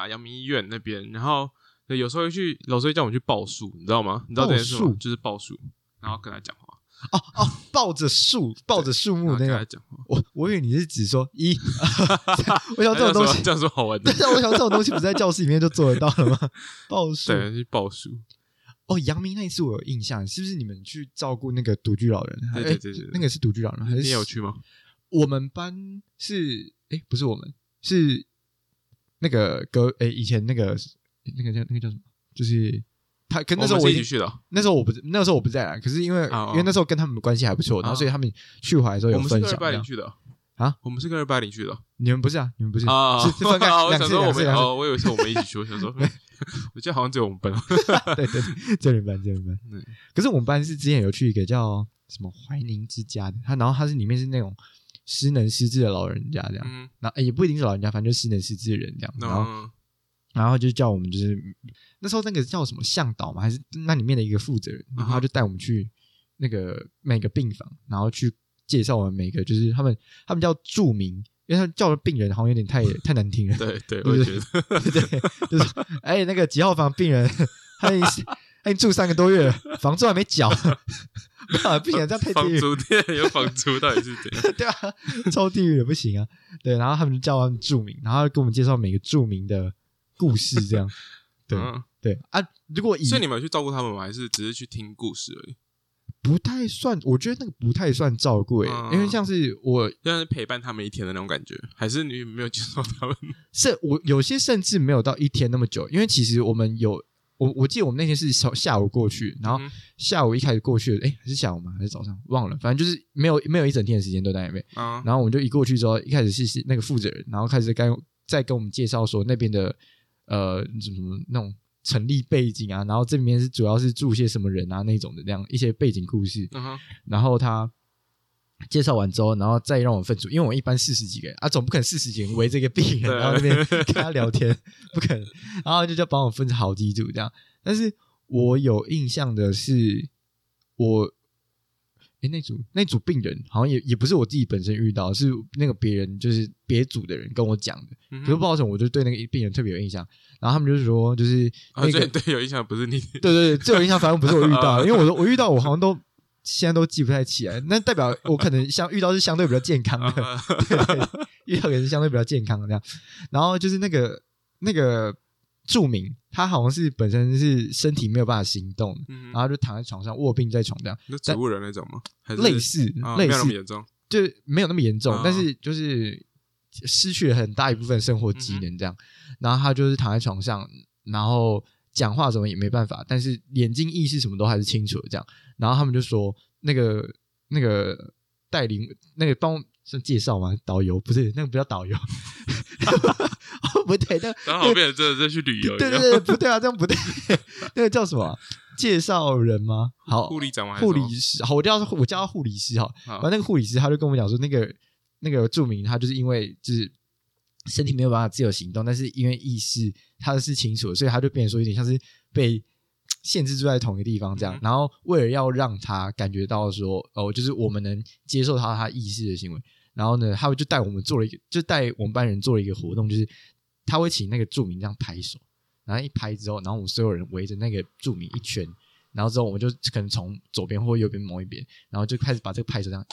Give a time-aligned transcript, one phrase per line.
[0.00, 1.50] 啦，阳明医院那边，然后
[1.88, 4.24] 有时候会去，老师会叫我们去报数，你知道吗？
[4.28, 4.78] 你知道这件事？
[4.98, 5.58] 就是报数，
[6.00, 6.78] 然后跟他讲话，
[7.12, 9.98] 哦哦，抱着树，抱着树木那个，跟他讲话。
[10.06, 11.54] 我我以为你是指说一，
[12.78, 16.38] 我想这种东西，这样说好玩的对，，啊，我想这种东西不是在教室里面就做得到了吗？
[16.88, 18.10] 报数对，去报数。
[18.86, 22.40] 哦，阳明那一次我有印象，是不是你们去照顾那个独居老人？
[22.54, 24.54] 对哎对对对对那个是独居老人还是你有去吗？
[25.10, 28.26] 我们班是哎，不是我们是
[29.20, 30.76] 那个隔哎以前那个
[31.36, 32.00] 那个叫那个叫什么？
[32.34, 32.82] 就是
[33.28, 38.30] 他跟那时候我一起去的哦，那时候我不是那时候我不在啊，可是因为因为那时候跟他们关系还不错，然后哦所以他们
[38.60, 39.70] 去回来的时候有我们是跟二分享这样。
[39.70, 40.12] 八零去的哦
[40.56, 42.50] 啊，我们是跟二八零去的哦你们不是啊？
[42.58, 45.88] 你们不是啊，是是分开我两次想说我们两次两次哦，我以为是我们一起去，我想说，
[46.74, 47.52] 我记得好像只有我们班。
[48.16, 49.82] 对 对，对这里班这里班对。
[50.14, 54.54] 可是我们班是之前有去一个叫什么怀宁之家的，他然后他是里面是那种
[55.10, 59.42] 失能失智的老人家这样，嗯，然后、诶也不一定是老人家，反正就失能失智的人这样，然后
[60.34, 61.36] 那然后就叫我们就是
[61.98, 65.90] 那时候那个叫什么向导嘛，还是那里面的一个负责人，然后他就带我们去
[66.36, 68.32] 那个每个病房，然后去
[68.68, 71.24] 介绍我们每个就是他们他们叫著名。
[71.46, 74.40] 因为他叫的病人好像有点太 太难听了，对对，对我也觉得，
[74.88, 77.28] 对，就是说哎，那个几号房病人，
[77.80, 77.90] 他
[78.64, 80.50] 已经他已经住三个多月了，房租还没缴，
[81.50, 84.52] 没有啊病人这样太房地狱，租 店有房租到底是怎样？
[84.56, 84.74] 对啊，
[85.32, 86.26] 超地狱的不行啊。
[86.62, 89.72] 对，然后他们就叫他们著名，然后给我们介绍每个著名的
[90.16, 90.88] 故事，这样。
[91.46, 92.40] 对嗯对啊，
[92.74, 94.00] 如果以所以你们有去照顾他们吗？
[94.02, 95.56] 还是只是去听故事而已？
[96.22, 103.16] 不太算，我觉得那个不太算照顾因为像是我像是陪伴他们一天的那种感觉，还是你没有接受他们？
[103.52, 107.02] 甚我有些甚至没有到一天那么久，因为其实我们有
[107.40, 111.72] 我我记得我们那天是从下午过去，然后嗯下午一开始过去，哎，还是下午吗？
[111.78, 112.16] 还是早上？
[112.26, 114.62] 忘了，反正就是没有没有一整天的时间都在那边。
[114.74, 117.90] 啊，然后我们就一过去之后，一开始是是那个负责人，然后开始跟
[118.26, 119.74] 再跟我们介绍说那边的
[120.26, 126.46] 呃什么什么那种成立背景啊，然后这里面是主要是住些什么人啊那种的那样一些背景故事。
[126.52, 127.72] 嗯，然后他
[128.68, 134.54] 介绍完之后，然后再让我们分组，因为我们一般四十几个人啊，总不可能四十几个人围这个病人，然后那边跟他聊天，
[134.92, 135.24] 不可能。
[135.64, 137.32] 然后就叫帮我分成好几组这样。
[137.62, 137.92] 但是
[138.26, 140.08] 我有印象的是，
[140.76, 141.12] 我
[142.20, 147.96] 诶那组那组病人好像也也不是我自己本身遇到，是那个别人就是别组的人跟我讲的。
[148.10, 150.06] 嗯可是不知道为什么，我就对那个病人特别有印象。
[150.40, 155.98] 然后他们就是说，就是啊，那个、对对，有印象，不是你，对对对，最有印象反正不是我遇到， 因为我我遇到我好像都
[156.42, 162.82] 现在都记不太起来，那代表我可能相遇到是相对比较健康的，啊 对遇到也是相对比较健康的这样。
[163.30, 164.22] 然后就是那个
[164.60, 165.14] 那个
[165.66, 172.00] 著名，他好像是本身是身体没有办法行动，嗯然后就躺在床上卧病在床这样，那植物人那种吗？
[172.36, 173.84] 类似类啊没有那么似，严重？
[174.08, 176.26] 就是没有那么严重，啊但是就是
[176.86, 178.96] 失去了很大一部分生活机能这样。
[179.38, 180.66] 然后他就是躺在床上，
[181.04, 185.26] 然后讲话什么也没办法，但是眼睛意识什么都还是清楚的这样。
[185.60, 187.06] 然后他们就说那个
[187.48, 187.96] 那个
[188.48, 190.56] 带领那个帮是介绍吗？
[190.64, 191.96] 导游不是那个不叫导游，
[193.74, 196.96] 哦不对，那然后好变成真的是去旅游对对对不对啊，这样不对，
[197.74, 198.34] 那个叫什么啊、
[198.78, 199.90] 介绍人吗？
[200.06, 200.74] 好，护理长吗？
[200.74, 202.88] 还是护理师，好，我叫他我叫他护理师哈。
[203.06, 204.72] 好反正那个护理师他就跟我们讲说，那个
[205.20, 206.90] 那个著名他就是因为就是
[207.66, 211.98] 身体没有办法自由行动，但是因为意识他是清楚的，所以他就变成说有点像是
[212.32, 212.62] 被
[213.22, 214.54] 限制住在同一个地方这样。
[214.56, 219.60] 嗯然后为了要让他感觉到说，哦，就是我们能接受他他意识的行为，
[219.94, 223.28] 然后呢，他们就带我们做了一个，就带我们班人做了一个活动，就是
[223.86, 225.38] 他会请那个著名这样拍手，
[225.84, 228.66] 然后一拍之后，然后我们所有人围着那个著名一圈。
[229.12, 233.04] 然后之后我们就可能从左边或右边某一边，然后就开始把这个拍手这样，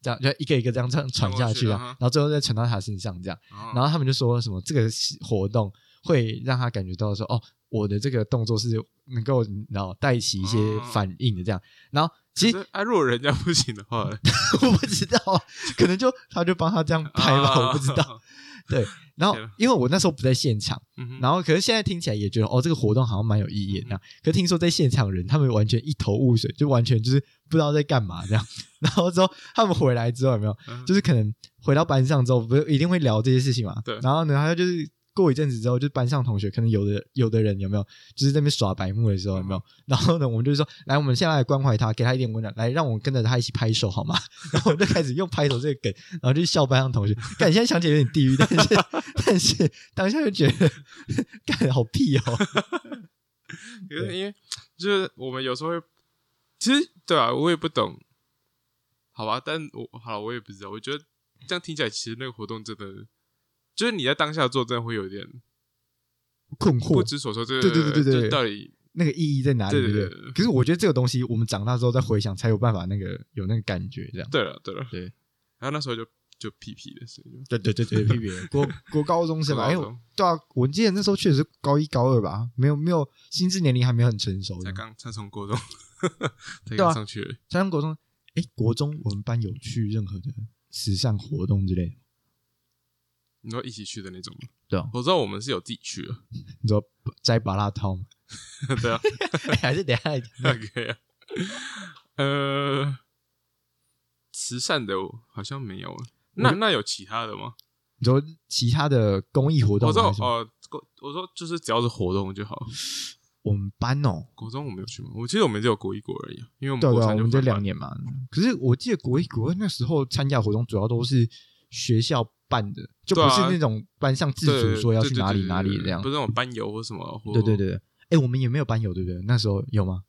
[0.00, 4.88] 这样就一个一个这样这样传下去啊，然后最后再传到他身上这样，然然后他们就说什么这个
[5.22, 5.72] 活动
[6.04, 7.42] 会让他感觉到说哦，
[7.76, 8.68] 我的这个动作是
[9.06, 11.60] 能够然后带起一些哦反应的这样，
[11.90, 14.08] 然后其实啊，如果人家不行的话，
[14.62, 15.18] 我不知道，
[15.78, 18.20] 可能就他就帮他这样拍吧，啊我不知道。。
[18.68, 18.84] 对，
[19.14, 23.96] 然后因为我那时候不在现场，嗯然后可是现在听起来也觉得哦，这个活动好像蛮有意义的。
[24.24, 28.44] 可是听说在现场人他们完全一头雾水，就完全就是不知道在干嘛这样。
[28.82, 33.80] 然后之后他们回来之后有没有，嗯就是可能回到班上之后，不是一定会聊这些事情嘛？
[33.84, 37.82] 对然后呢，他就是过一阵子之后，就班上同学可能有的有的人有没有，
[38.14, 39.62] 就是在那边耍白目的时候有没有？
[39.86, 44.14] 然后呢，我们就说，来，我们现在来关怀他，给他一点温暖，来，让我跟着他一起拍手好吗？
[44.52, 47.14] 然后我们就开始用拍手这个梗，然后就笑班上同学。
[47.38, 48.74] 感，现在想起来有点地狱，但是
[49.24, 50.70] 但是当下就觉得
[51.46, 52.22] 干好屁哦。
[53.88, 54.34] 可是因为
[54.76, 55.80] 就是我们有时候会，
[56.58, 57.98] 其实对啊，我也不懂，
[59.12, 60.70] 好吧，但我好了，我也不知道。
[60.70, 60.98] 我觉得
[61.46, 62.84] 这样听起来，其实那个活动真的，
[63.76, 65.24] 就是你在当下做，真的会有点
[66.58, 69.72] 困惑，不知所措，这对对对对对就到底那个意义在哪里？
[69.72, 70.08] 对不对？
[70.08, 70.32] 对对。
[70.32, 74.28] 可是我觉得这个东西，我们长大之后再回想，才有办法那个有那个感觉，这样。
[74.30, 75.02] 对了对了，对，
[75.58, 76.04] 然后那时候就
[76.38, 78.46] 就屁屁的，所以就对对对对，屁屁的。
[78.48, 84.58] 国国高中是吧，哎呦对啊，我记得那时候确实是高一高二吧，没有没有心智年龄还没有很成熟。
[84.62, 85.54] 才刚才从国中
[86.64, 87.96] 才对啊刚上去而已，加上国中，
[88.34, 90.30] 哎，国中我们班有去任何的
[90.70, 91.96] 慈善活动之类的，
[93.46, 94.48] 你说一起去的那种吗？
[94.68, 96.12] 对啊，我知道我们是有自己去的，
[96.60, 96.82] 你说
[97.22, 98.04] 摘拔蜡套吗？
[98.82, 99.00] 对啊，
[99.62, 100.96] 还是等一下来讲那可以啊。
[102.16, 102.98] 呃，
[104.32, 104.94] 慈善的
[105.28, 105.96] 好像没有，
[106.34, 107.54] 那那有其他的吗？
[107.98, 110.44] 你说其他的公益活动我吗还是什么？
[110.68, 112.66] 说哦，我说就是只要是活动就好。
[113.42, 115.10] 我们班哦，国中我没有去吗？
[115.14, 117.94] 我记得我们只有国一国而已啊，因为我们国三我们这两年嘛。
[118.28, 121.28] 可是我记得国一、国二那时候参加活动，主要都是
[121.70, 126.08] 学校办的，就不是那种班上自主说要去哪里哪里这样不。
[126.08, 127.20] 是那种班游或什么。
[127.32, 129.20] 对对对，对哎，我们也没有班友，对不对？
[129.22, 130.04] 那时候有吗？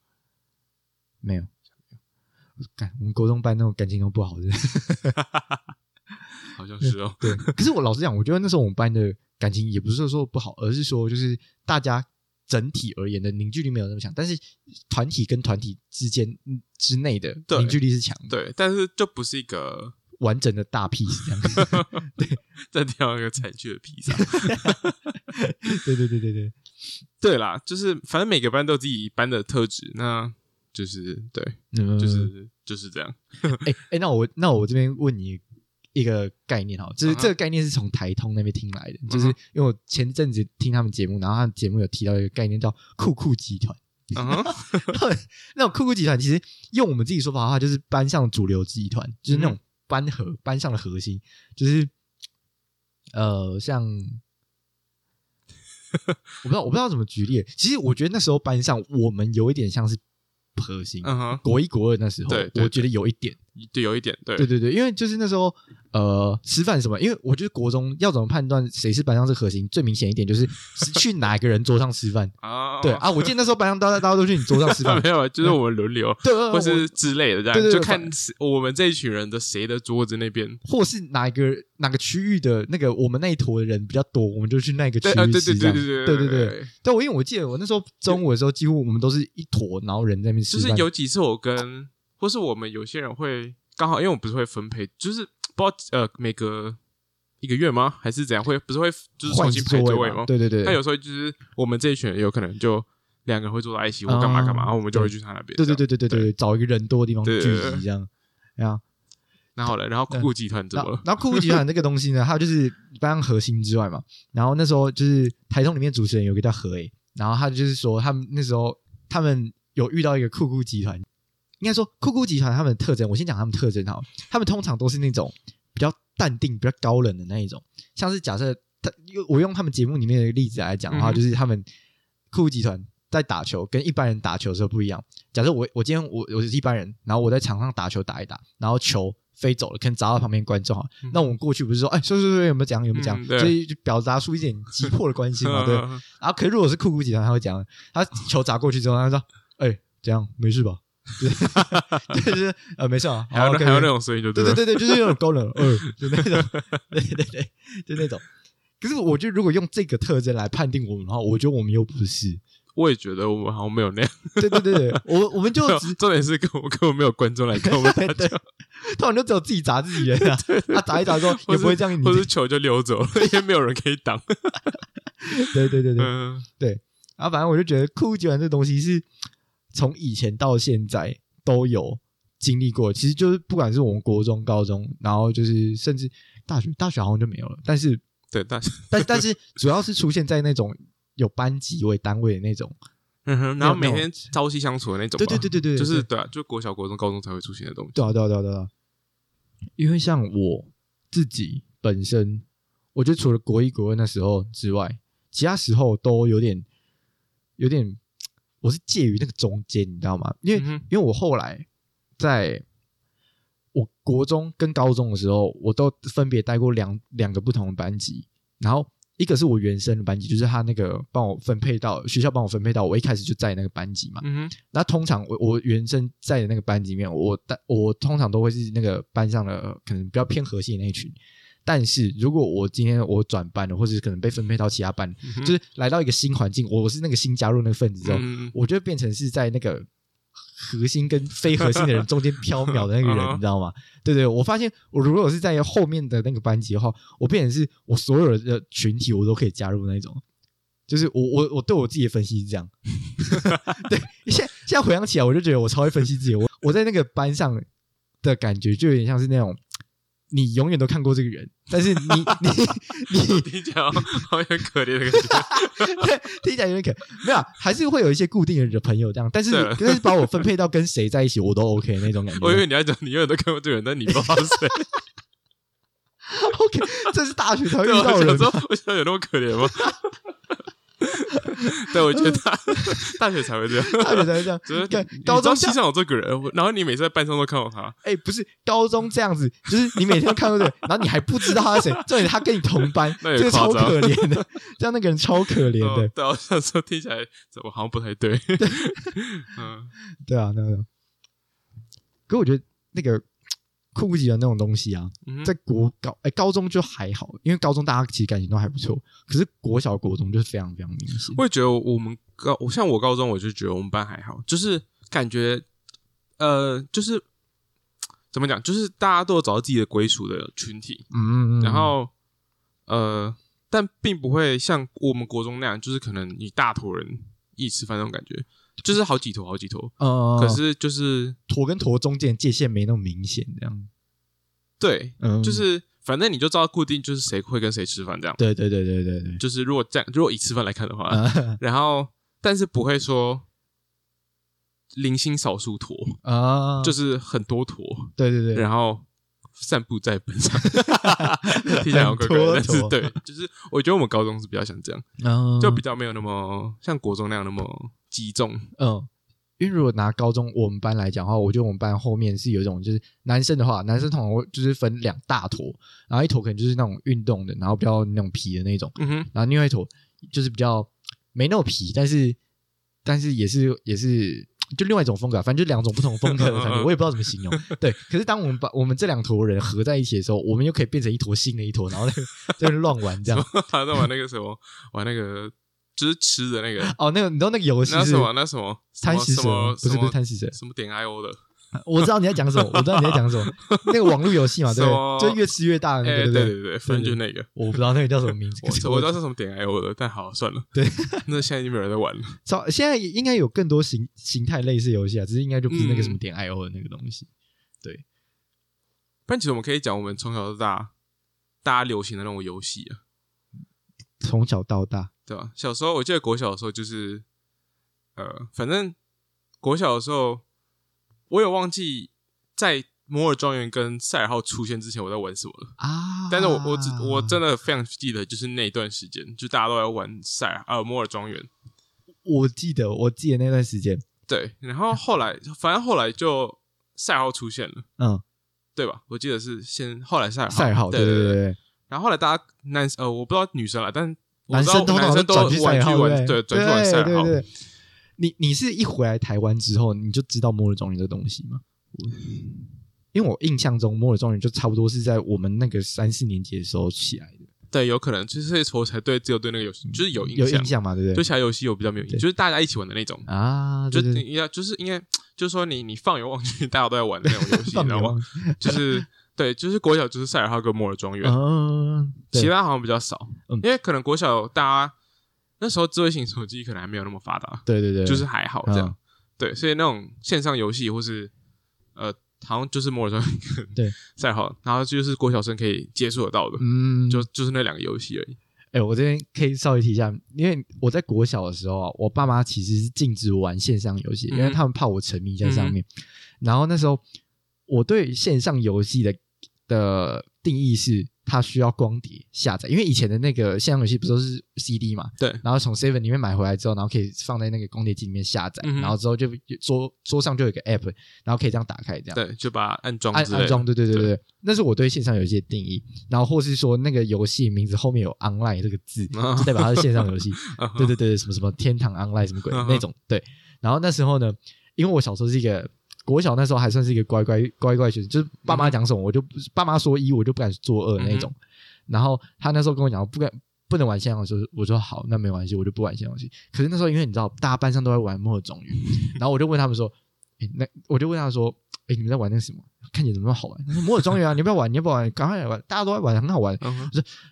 [1.20, 1.44] 没有。
[2.76, 4.48] 看，我们高中班那种感情都不好的。
[6.58, 7.16] 好像是哦。
[7.20, 12.04] 对，可是我老实讲，我觉得那时候我们班的感情也不是说不好，而是说就是大家
[12.48, 14.36] 整体而言的凝聚力没有那么强，但是
[14.90, 21.88] 团体跟团体之间嗯之内的凝聚力是强的，对，但是就不是一个完整的大 piece 这样。
[22.72, 24.16] 在挑一个残缺的披萨。
[25.86, 26.54] 对对对对对，
[27.20, 30.34] 对啦，就是反正每个班都有自己班的特质，那
[30.74, 31.44] 就是对，
[31.78, 33.16] 嗯就是就是这样。
[33.66, 35.40] 哎哎，那我那我这边问你
[35.94, 43.78] 一个概念哈，就是这个概念是从台通那边听来的，就是因为我前阵子听他们节目，然后他们节目有提到一个概念叫酷酷集团。
[44.16, 44.44] 嗯哼，
[45.56, 46.42] 那种酷酷集团其实
[46.72, 51.22] 用我们自己说法的话，就是班上主流集团，就是那种班核、班上的核心，
[51.56, 51.90] 就是
[53.14, 53.84] 呃，像
[56.44, 57.44] 我不知道我不知道怎么举例。
[57.58, 59.98] 其实我觉得那时候班上我们有一点像是
[60.62, 63.38] 核心，嗯哼，国一国二那时候，对对我觉得有一点，
[63.72, 65.54] 对，有一点对，对对对，因为就是那时候
[65.94, 72.32] 呃吃饭什么，因为我觉得国中要怎么判断谁是班上是核心，最明显一点就是是去哪个人桌上吃饭。
[72.42, 80.48] 啊，对啊，我记得那时候班上大家大家都去你桌上吃饭， 没有，就是我们轮流，对，或是之类的这样，对对对就看谁我们这一群人的谁的桌子那边。
[80.64, 85.56] 或是哪一个哪个区域的那个我们那一坨的人比较多，我们就去那个区域对对吃。
[85.56, 90.70] 对对对对对对，对我因为我记得我那时候中午的时候，几乎我们都是一坨，然后人在那边吃饭。
[90.70, 91.88] 就是有几次我跟，
[92.18, 96.76] 或是我们有些人会刚好，因为我们不是会分配，就是不知道呃每隔
[97.40, 100.26] 一个月吗，还是怎样会不是会就是重新排座座位吗？
[100.26, 102.84] 对对对，那有时候就是我们这一群人有可能就
[103.26, 105.56] 两个人会坐在一起或干嘛干嘛，啊然后我们就会去他那边。
[105.56, 105.76] 对对。
[105.76, 108.08] 对对对对，找一个人多的地方聚集这样。
[108.56, 108.80] 然后，
[109.54, 111.02] 然后嘞，然后酷酷集团怎么了？
[111.06, 114.02] 然后酷酷集团这个东西呢，它就是班上核心之外嘛。
[114.32, 118.76] 然后那时候就是台中里面主持人有个叫何诶，然后他就是说他们那时候
[119.10, 121.00] 他们有遇到一个酷酷集团，
[121.60, 124.00] 应该说酷酷集团他们的特征，我先讲他们特征哈，
[124.30, 125.32] 他们通常都是那种
[125.74, 127.64] 比较淡定、比较高冷的那一种，
[127.96, 131.64] 像是假设他用我用他们节目里面的例子来讲的话，嗯就是他们
[132.32, 132.86] 酷酷集团。
[133.10, 135.02] 在打球跟一般人打球的时候不一样。
[135.32, 140.86] 假设我我今天我我是一般人，然后我在场上打球打一打，然后球飞走了，可能砸到旁边观众哈。
[141.06, 145.74] 嗯那我们过去不是说，哎，说说说有没有讲有没有讲，所以就表达出一点急迫的关心嘛， 对。
[145.78, 145.90] 嗯
[146.20, 149.24] 然后可是如果是酷酷集团，他会讲，他球砸过去之后，他说，
[149.56, 150.78] 哎，怎样，没事吧？
[152.14, 156.44] 就是就是呃，没事啊，好还有还有那种声音就了对对对对，就是那种高冷，呃，就那种，
[156.92, 157.52] 对对对，
[157.86, 158.20] 就那种。
[158.80, 162.40] 可是我觉得，如果用这个特征来判定我们的话，我觉得我们又不是。
[162.76, 168.38] 我也觉得我们好像没有那样，对对对对，我我们就只重点是跟我们根本没有观众来看我们打对球，
[169.00, 170.38] 通常就只有自己砸自己人啊，
[170.68, 174.22] 他砸一砸之后也不会这样，你或是球就溜走了，因为没有人可以挡。
[175.56, 176.06] 对对对对，
[176.60, 176.70] 对，
[177.18, 179.04] 然后反正我就觉得酷集团这东西是
[179.78, 181.16] 从以前到现在
[181.46, 182.00] 都有
[182.40, 186.10] 经历过，其实就是不管是我们国中、高中，然后就是甚至
[186.48, 188.00] 大学，大学好像就没有了，但是
[188.32, 190.76] 对， 但是但但是主要是出现在那种
[191.16, 192.76] 有班级为单位的那种，
[193.26, 195.78] 嗯哼，然后每天朝夕相处的那种，对对对对对，对。
[195.78, 197.92] 就是对啊，就国小、国中、高中才会出现的东西。
[197.94, 198.68] 对啊对啊对啊对啊，
[199.76, 200.66] 因为像我
[201.12, 202.42] 自己本身，
[202.94, 205.00] 我觉得除了国一国二那时候之外，
[205.32, 206.66] 其他时候都有点
[207.58, 207.98] 有点，
[208.68, 210.36] 我是介于那个中间，你知道吗？
[210.42, 211.66] 因为、嗯因为我后来
[212.18, 212.62] 在
[213.72, 218.28] 我国中跟高中的时候，我都分别待过两两个不同的班级，
[218.60, 218.86] 然后
[219.18, 224.20] 一个是我原生的班级，就是他那个帮我分配到学校帮我分配到我一开始就在那个班级嘛。
[224.24, 231.10] 嗯，那通常我我原生在的那个班级里面，我带我通常都会是那个班上的可能比较偏核心的那一群，
[231.68, 235.14] 但是如果我今天我转班了，或者是可能被分配到其他班，
[235.46, 239.86] 就是来到一个新环境，我是那个新加入那个分子之后，嗯我就变成是在那个
[240.72, 243.74] 核心跟非核心的人中间飘渺的那个人，嗯 你知道吗？
[244.02, 250.16] 对对，我发现我如果是在后面的那个班级的话，我变成是我所有的群体我都可以加入那种。
[250.88, 252.70] 就是我我我对我自己的分析是这样，
[253.92, 256.34] 对，现在现在回想起来，我就觉得我超会分析自己。
[256.34, 257.62] 我我在那个班上
[258.22, 259.54] 的感觉，就有点像是那种
[260.32, 262.02] 你永远都看过这个人，但是你
[262.42, 263.92] 你你 听起来好
[264.30, 265.96] 好有点可怜的感觉。
[266.06, 272.46] 对，听起来有点可没有啊，还是会有一些固定的朋友这样，但是对但是把我分配到跟谁在一起，我都 OK 那种感觉。
[272.46, 274.68] 我以为你要讲你永远都看过这个人，但你不知道是谁。
[276.60, 276.80] OK，
[277.14, 279.70] 这是大学才会遇到的人想说，我想有那么可怜吗？
[281.94, 282.60] 对，我觉得大
[283.20, 283.86] 大学才会这样。
[284.04, 284.60] 大学才会这样。
[284.66, 294.46] 就是高中这样你知道系上有这个人，然后你每次在班上都看到他，哎、不是高中这样子，就是你每天都看到这个， 然后你还不知道他是谁，重点他跟你同班，这个超可怜的，
[294.80, 297.18] 这样那个人超可怜的，哦 对，我想说听起来
[297.52, 298.40] 怎么好像不太对。
[299.58, 299.88] 嗯，
[300.26, 300.86] 对啊，那个。
[302.28, 302.62] 可我觉得
[302.92, 303.22] 那个
[303.98, 311.34] 酷级的那种东西啊，嗯在国高哎、高中就还好，因为高中大家其实感情都还不错，可是国小国中就是非常非常明显。
[311.36, 315.64] 我也觉得我们高，我像我高中我就觉得我们班还好，就是感觉
[316.38, 317.24] 呃，就是
[318.32, 321.62] 怎么讲，就是大家都有找到自己的归属的群体，嗯，嗯嗯。
[321.64, 322.08] 然后
[322.86, 323.36] 呃，
[323.72, 327.20] 但并不会像我们国中那样，就是可能一大坨人
[327.56, 328.46] 一起吃饭那种感觉，
[328.84, 333.88] 就是好几坨好几坨，呃，可是就是坨跟坨中间界限没那么明显，这样，
[334.80, 338.36] 对，嗯，就是反正你就知道固定就是谁会跟谁吃饭这样。
[338.38, 341.58] 对对对对对对，就是如果这样，如果以吃饭来看的话，啊。
[341.60, 342.08] 然后
[342.42, 343.42] 但是不会说
[344.96, 347.84] 零星少数坨，啊，就是很多坨，
[348.16, 349.02] 对对对，然后
[349.54, 350.58] 散布在本上，
[351.84, 355.60] 听起来好怪怪的，很多但是坨对，就是我觉得我们高中是比较像这样， 嗯。
[355.60, 358.60] 就比较没有那么像国中那样那么集中。
[358.78, 359.08] 嗯，
[359.58, 365.66] 因为如果拿高中我们班来讲的话，我觉得我们班后面是有一种，就是男生的话，男生通常会就是分两大坨，
[366.08, 368.92] 然后一坨可能就是那种运动的，然后比较那种皮的那种，
[369.34, 369.88] 然后另外一坨
[370.32, 370.88] 就是比较
[371.34, 372.36] 没那么皮，但是
[373.04, 377.54] 但是也是也是就另外一种风格啊，反正就两种不同风格的产品， 我也不知道怎么形容。
[377.80, 382.14] 对，可是当我们把我们这两坨人合在一起的时候，我们又可以变成一坨新的一坨，然后在
[382.58, 383.46] 在乱玩这样。
[383.70, 384.58] 他在玩那个什么，
[384.94, 385.50] 玩那个
[385.96, 391.30] 就是吃的那个，哦，那个你知道那个游戏是那什么那什么贪食蛇，不是不是贪食蛇，什么点 IO 的，
[391.86, 393.52] 我知道你在讲什么，我知道你在讲什么，
[393.88, 395.30] 那个网络游戏嘛，对不对？
[395.30, 397.46] 就越吃越大对对对对，反正就那个。
[397.54, 400.88] 我不知道那个叫什么名字，我我知道是什么点 IO 的，但好算了，对，
[401.28, 402.22] 那现在已经没有人在玩了。
[402.46, 407.28] 早现在应该有更多形形态类似游戏啊，只是应该就不是那个什么嗯点 IO 的那个东西。
[407.82, 408.06] 对，
[409.26, 410.92] 但其实我们可以讲我们从小到大
[411.64, 413.04] 大家流行的那种游戏啊，
[414.20, 415.52] 从小到大，对吧？
[415.54, 417.24] 小时候我记得国小的时候就是，
[418.16, 418.96] 呃，反正
[419.60, 420.42] 国小的时候
[421.30, 422.10] 我有忘记
[422.56, 431.42] 在摩尔庄园跟赛尔号出现之前我在玩什么了，啊，但是我我只我真的非常记得就是那段时间，就大家都在玩赛尔呃摩尔庄园，
[432.24, 436.60] 我记得我记得那段时间，对，然后后来反正后来就
[436.96, 437.76] 赛尔号出现了。
[438.00, 438.22] 嗯，
[438.76, 439.04] 对吧？
[439.08, 441.34] 我记得是先后来赛尔号，赛尔号，对对对对。
[441.34, 441.58] 对，
[441.88, 444.04] 然后后来大家男呃，我不知道女生了，但
[444.48, 447.24] 我男知道生通常男生都转去玩去玩，对对，转去玩赛尔号。
[447.24, 447.46] 对对。
[448.18, 451.60] 你你是一回来台湾之后，你就知道摩尔庄园这东西吗？
[453.14, 460.94] 因为我印象中摩尔庄园就差不多是在我们那个三四年级的时候起来的，对，有可能就是所以我才对只有对那个游戏就是有印象有印，象嘛？
[460.94, 461.16] 对不对？
[461.16, 465.00] 对其他游戏我比较没有印象，对就是大家一起玩的那种，啊，就对对应该就是应该
[465.36, 468.22] 就是说你你放眼望去，大家都在玩的那种游戏， 你知道吗望？
[468.60, 469.04] 就是
[469.36, 471.32] 对，就是国小就是赛尔号跟摩尔庄园，
[472.32, 473.18] 其他好像比较少，
[473.50, 474.94] 嗯因为可能国小大家
[475.60, 478.88] 那时候智慧型手机可能还没有那么发达，对对对，就是还好这样。
[478.88, 478.96] 嗯。
[479.38, 481.32] 对，所以那种线上游戏或是
[481.94, 482.12] 呃，
[482.44, 483.92] 好像就是摩尔庄园跟对。
[484.16, 488.38] 赛号，然后就是国小生可以接触得到的，嗯，就就是那两个游戏而已。
[488.72, 494.54] 哎、我这边可以稍微提一下，因为我在国小的时候啊，我爸妈其实是禁止我玩线上游戏，因为嗯。
[494.54, 495.84] 他们怕我沉迷在上面。
[496.40, 497.00] 然后那时候
[497.66, 499.16] 我对线上游戏的
[499.68, 509.28] 的定义是，它需要光碟下载，因为以前的那个线上游戏不都是 CD 嘛，对，然后从 Seven 里面买回来之后，然后可以放在那个光碟机里面下载，嗯然后之后就
[509.62, 510.86] 桌桌上就有一个 App，
[511.26, 512.16] 然后可以这样打开这样。
[512.16, 514.22] 对，就把它安装安安装，对对对对，对。
[514.40, 515.84] 那是我对线上游戏的定义。
[516.10, 519.36] 然后或是说那个游戏名字后面有 online 这个字， 啊。
[519.36, 520.32] 就代表它是线上游戏。
[520.78, 522.94] 对对对，什么什么天堂 online 什么鬼那种。
[523.08, 523.22] 对，
[523.60, 524.32] 然后那时候呢，
[524.76, 525.70] 因为我小时候是一个
[526.08, 531.30] 国小那时候还算是一个乖乖乖乖学生，就是爸妈讲什么我就不爸妈说一我就不敢做二那种。
[531.86, 533.30] 然后他那时候跟我讲不敢
[533.68, 536.32] 不能玩线上游戏，我说好那没关系，我就不玩线上游戏。
[536.54, 538.74] 可是那时候因为你知道大家班上都在玩摩尔庄园，
[539.20, 539.92] 然后我就问他们说，
[540.40, 541.54] 诶那我就问他说，
[541.88, 542.64] 哎你们在玩那个什么？
[542.94, 543.66] 看起来怎么那么好玩？
[543.68, 544.72] 他说摩尔庄园啊，你要不要玩？
[544.72, 545.12] 你要不要玩？
[545.12, 546.58] 赶快来玩，大家都在玩，很好玩。
[546.62, 546.84] 嗯哼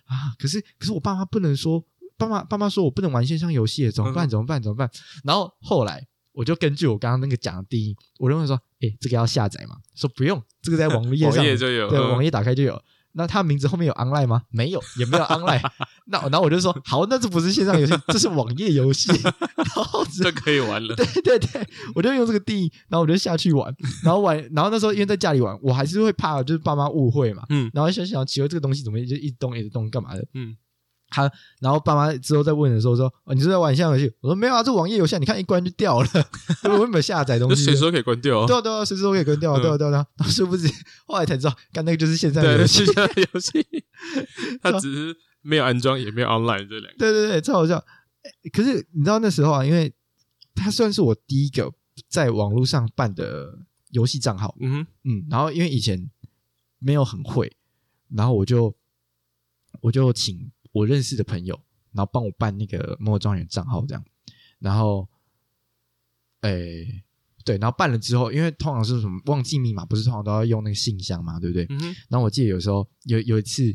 [0.04, 1.82] 啊，可是可是我爸妈不能说，
[2.18, 4.26] 爸妈爸妈说我不能玩线上游戏，怎么办？
[4.26, 4.60] 嗯怎么办？
[4.62, 4.90] 怎么办？
[5.24, 9.76] 然后后来我就根据我刚刚那个讲的定义，我认为说，诶，这个要下载吗？
[9.94, 12.80] 说不用，这个在网页上网页就有，对，嗯网页打开就有。
[13.18, 14.42] 那它名字后面有 online 吗？
[14.50, 15.62] 没有，也没有 online。
[16.08, 19.10] 那然后我就说，好，那这不是线上游戏，这是网页游戏。
[19.56, 20.94] 然后之就可以玩了。
[20.94, 30.54] 对对对，我就用这个定义，然后我就下去玩，然后玩，然后那时候因为在家里玩，我还是会怕，就是爸妈误会嘛，嗯然后想想奇怪这个东西怎么就一直动一直动干嘛的，嗯，
[31.16, 34.12] 他然后爸妈之后再问的时候说，哦，你是在玩线上游戏？
[34.20, 36.08] 我说没有啊，这网页游戏啊，你看一关就掉了，
[36.64, 37.64] 我有没有下载东西？
[37.64, 38.46] 就随时都可以关掉哦。
[38.46, 40.70] 对啊对啊，随时都可以关掉啊，嗯对啊对啊后殊不知
[41.06, 43.66] 后来才知道，干那个就是线上游，戏是，现在游戏，
[44.62, 46.98] 他只是没有安装，也没有 online 这两个。
[46.98, 47.82] 对对对，超好笑。
[48.52, 49.92] 可是你知道那时候啊，因为
[50.54, 51.72] 他算是我第一个
[52.08, 53.58] 在网络上办的
[53.90, 56.10] 游戏账号，嗯，嗯，然后因为以前
[56.78, 57.56] 没有很会，
[58.10, 58.74] 然后我就
[59.80, 61.58] 我就请我认识的朋友，
[61.92, 64.04] 然后帮我办那个摩尔庄园账号这样，
[64.58, 65.08] 然后，
[66.42, 67.02] 诶，
[67.46, 71.64] 对，然后办了之后，因为通常是什么忘记密码，不是通常都要用那个信箱嘛，对不对？
[71.70, 73.74] 嗯，然后我记得有时候有有一次，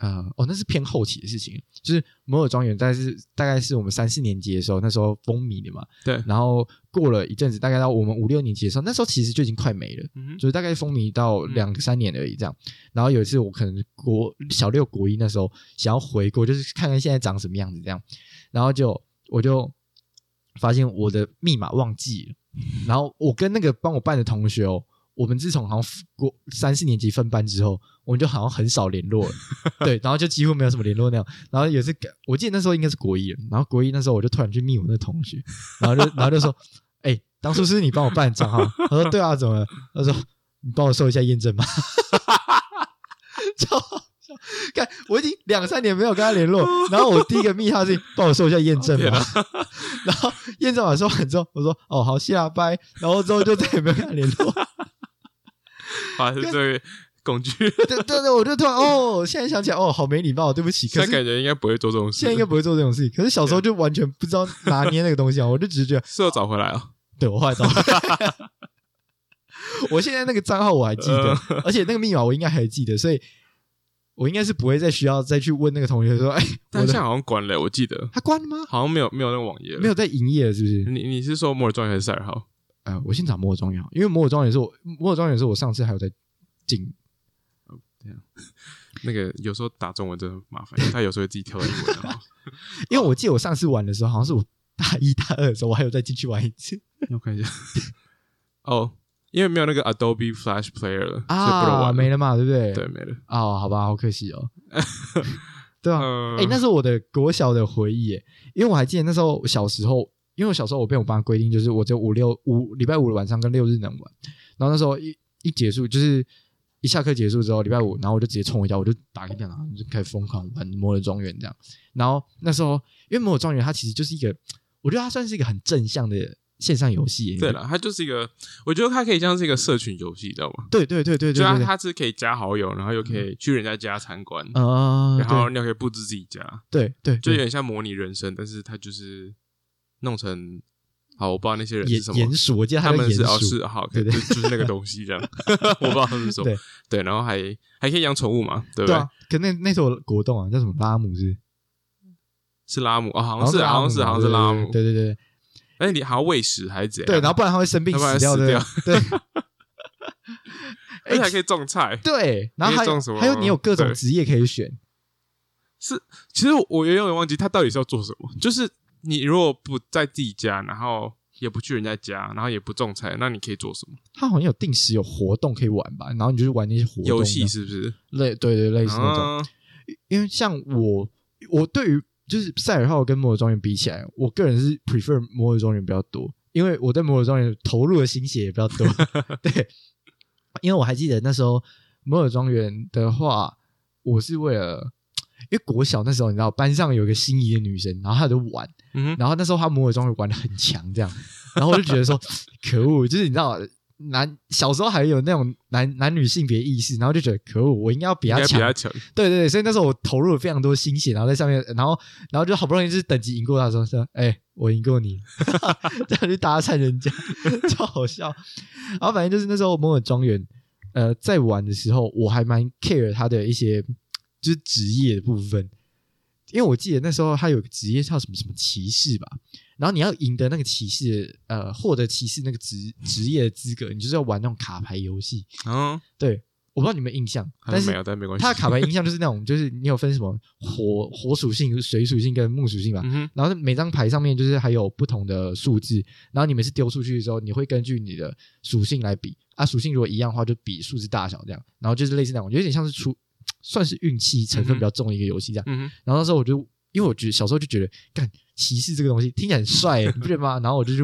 [0.00, 5.86] 呃，哦，那是偏后期的事情，就是摩尔庄园，大概是大概是我们三四年级的时候，那时候风靡的嘛。
[6.06, 12.56] 对，然后过了一阵子，大概到我们五六年级的时候，那时候其实就已经快没了，嗯，就是大概风靡到两三年而已这样。
[12.94, 18.02] 然后有一次我可能国小六国一那时候想要回国，就是看看现在长什么样子这样，
[18.52, 19.70] 然后就我就
[20.58, 22.34] 发现我的密码忘记了，
[22.86, 24.82] 然后我跟那个帮我办的同学哦。
[25.20, 29.34] 我们自从好像国三四年级分班之后，我们就好像很少联络了，
[29.84, 31.26] 对，然后就几乎没有什么联络那样。
[31.50, 31.94] 然后有一次，
[32.26, 35.36] 我记得那时候应该是国一，然后国一那时候我就突然去密我那同学，
[35.78, 36.56] 然后就 然后就说
[37.04, 40.10] ：“哎、当初是你帮我办账号？” 他说：“对啊，怎么了？”他说
[40.64, 41.62] ：“你帮我收一下验证码。”
[43.58, 44.34] 超好笑！
[44.74, 49.18] 看，我已经两三年没有跟他联络，然后我第一个密他是帮我收一下验证码，
[50.06, 54.54] 然后验证码收完之后，我说：“哦，好，谢啦，拜。”然后之后就再也没有跟他联络。
[56.18, 56.80] 发现这个
[57.22, 60.88] 工具，对对对，我就突然哦，现在想起来哦，好没礼貌，对不起。
[60.88, 62.18] 可是现在感觉应该不会做这种事。
[62.18, 66.90] 现在应该不会做这种事情，可是小时候就完全不知道拿捏那个东西啊，我就只是觉得， 是有找回来啊。
[67.20, 67.64] 对我后来找，
[69.90, 73.20] 我现在那个账号我还记得，而且那个密码我应该还记得，所以
[74.14, 78.56] 我应该是不会再需要再去问那个同学说，哎，我现在好像关了，我记得他关了吗？
[78.68, 80.84] 好像没有没有那个网页，没有在营业了，是不是？
[80.90, 82.48] 你你是说摩尔庄园还是赛尔号？
[82.84, 86.10] 呃，我先找摩尔庄园好，因为摩尔庄园是我摩尔庄园是我上次还有在
[86.66, 86.92] 进，
[89.04, 92.16] 那个有时候打中文真的很麻烦，因为他有时候会自己跳到英文
[92.90, 94.42] 因为我记得我上次玩的时候好像是我
[94.76, 97.48] 大一大二的时候，我还有再进去玩一次我看一下。
[98.62, 98.92] 哦，
[99.30, 101.94] 因为没有那个 Adobe Flash Player 了，啊，玩。
[101.94, 102.72] 没了嘛，对不对？
[102.72, 103.14] 对，没了。
[103.28, 104.50] 哦，好吧，好可惜哦。
[105.82, 114.12] 对啊，嗯，哎、那是我的国小的回忆耶，因为我还记得那时候小时候，因为我小时候我被我爸规定，就是我只有五六五礼拜五的晚上跟六日能玩，
[114.56, 116.26] 然后那时候一一结束，就是
[116.80, 121.54] 一下课结束之后，礼拜五，然后我就直接冲回家，我就打开电脑，就开始疯狂玩摩尔庄园这样。
[121.92, 124.34] 然后那时候，因为摩尔庄园它其实就是一个，
[124.80, 126.16] 我觉得它算是一个很正向的
[126.58, 127.38] 线上游戏耶。
[127.38, 128.30] 对了，它就是一个，
[128.64, 130.68] 我觉得它可以像是一个社群游戏，知道吗？
[130.70, 139.34] 对对对对对对对，它是可以加好友，然后又可以去人家家参观，啊，然后你又可以布置自己家，对对对，就有点像模拟人生，但是它就是
[140.00, 140.60] 弄成，
[141.16, 145.22] 好，我不知道那些人鼹是什么，鼹鼠，我记得他们是哦是好，对对就就是那个东西这样，
[145.80, 146.56] 我不知道他们是什么对，
[146.88, 147.38] 对，然后还
[147.80, 148.98] 还可以养宠物嘛，对不对？
[149.28, 151.36] 可那那时候果冻啊，叫什么拉姆是
[152.66, 152.80] 是？
[152.80, 155.18] 拉姆哦，好像是，好像是，好像是拉姆，对对对对
[155.78, 157.06] 哎，你还要喂食还是怎样？
[157.06, 158.46] 对，然后不然它会生病死掉的
[158.84, 158.94] 对
[161.06, 161.96] 而且还可以种菜。
[162.04, 164.70] 对，然后还有什么还有你有各种职业可以选，
[165.80, 166.00] 是，
[166.32, 168.30] 其实我有点忘记他到底是要做什么。
[168.40, 168.70] 就是
[169.02, 173.96] 你如果不在自己家，然后也不去人家家，然后也不种菜，那你可以做什么？
[174.14, 177.94] 他好像有定时有活动可以玩吧，然后你就去玩那些活动游戏是不是？
[178.10, 179.42] 类对对类似那种，啊
[180.08, 181.08] 因为像我
[181.50, 188.86] 我对于就是赛尔号跟摩尔庄园比起来，我个人是 prefer 摩尔庄园比较多，因为我在摩尔庄园投入的心血也比较多。
[189.42, 189.66] 对，
[190.60, 191.62] 因为我还记得那时候
[192.04, 193.56] 摩尔庄园的话，
[194.02, 194.92] 我是为了。
[195.50, 201.10] 因为国小那时候，你知道班上有一个心仪的女生，然后她就玩，嗯，然后那时候她摩尔庄园玩的很强，这样，
[201.56, 202.18] 然后我就觉得说，
[202.62, 203.60] 可恶，就是你知道，
[204.10, 208.58] 男小时候还有那种男男女性别意识，然后就觉得可恶，我应该要比应他强。
[208.60, 208.92] 该比他强。
[209.14, 211.98] 对对对，所以那时候我投入了非常多心血，然后在上面，然后
[212.30, 215.18] 然后就好不容易就是等级赢过他的时候说，哎、我赢过你，
[216.08, 217.10] 这样去搭讪人家，
[217.68, 218.32] 超好笑。
[218.92, 220.42] 然后反正就是那时候摩尔庄园，
[220.94, 223.84] 呃，在玩的时候，我还蛮 care 他的一些
[224.40, 225.68] 就是职业的部分，
[226.52, 229.26] 因为我记得那时候他有个职业叫什么什么骑士吧，
[229.76, 235.46] 然后你要赢得那个骑士，呃，获得骑士那个职职业的资格，你就是要玩那种卡牌游戏。
[235.66, 238.42] 嗯，对，我不知道你们印象，但是没有，但没关系。
[238.42, 243.00] 它的卡牌印象就是那种，就是你有分什么火火属性、水属性跟木属性吧。
[243.04, 253.16] 嗯，然后每张牌上面就是还有不同的数字，然后你每次丢出去的时候，你会根据你的属性来比啊，属性如果一样的话，就比数字大小这样，然后就是类似那种，有点像是出
[253.62, 255.64] 算是运气成分比较重的一个游戏这样。
[255.68, 256.58] 嗯，然后那时候我就
[256.92, 260.58] 因为我觉得小时候就觉得干骑士这个东西听起来很帅耶， 你不觉得吗？
[260.60, 261.02] 然后我就去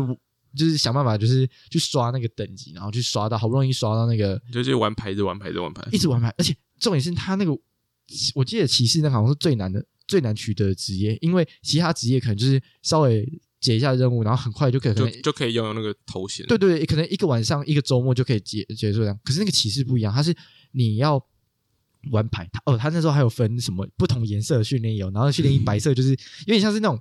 [0.56, 5.86] 就是想办法就是去刷那个等级，然后去刷到好不容易刷到那个就是玩牌子，玩牌子，玩牌。
[5.92, 7.52] 一直玩牌，而且重点是他那个，
[8.34, 13.26] 我记得骑士那个好像是最难的、最难取得的职业，因为其他职业可能就是稍微
[13.60, 16.46] 解一下任务，然后很快就可以就就可以拥有那个头衔。
[16.46, 19.18] 对对对，可能一个晚上、一个周末就可以结结束这样。
[19.22, 20.34] 可是那个骑士不一样，它是
[20.72, 21.22] 你要
[22.10, 26.16] 玩牌，他哦，他那时候还有分什么不同颜色的训练营，然后训练营白色就是有
[26.46, 27.00] 点像是那种。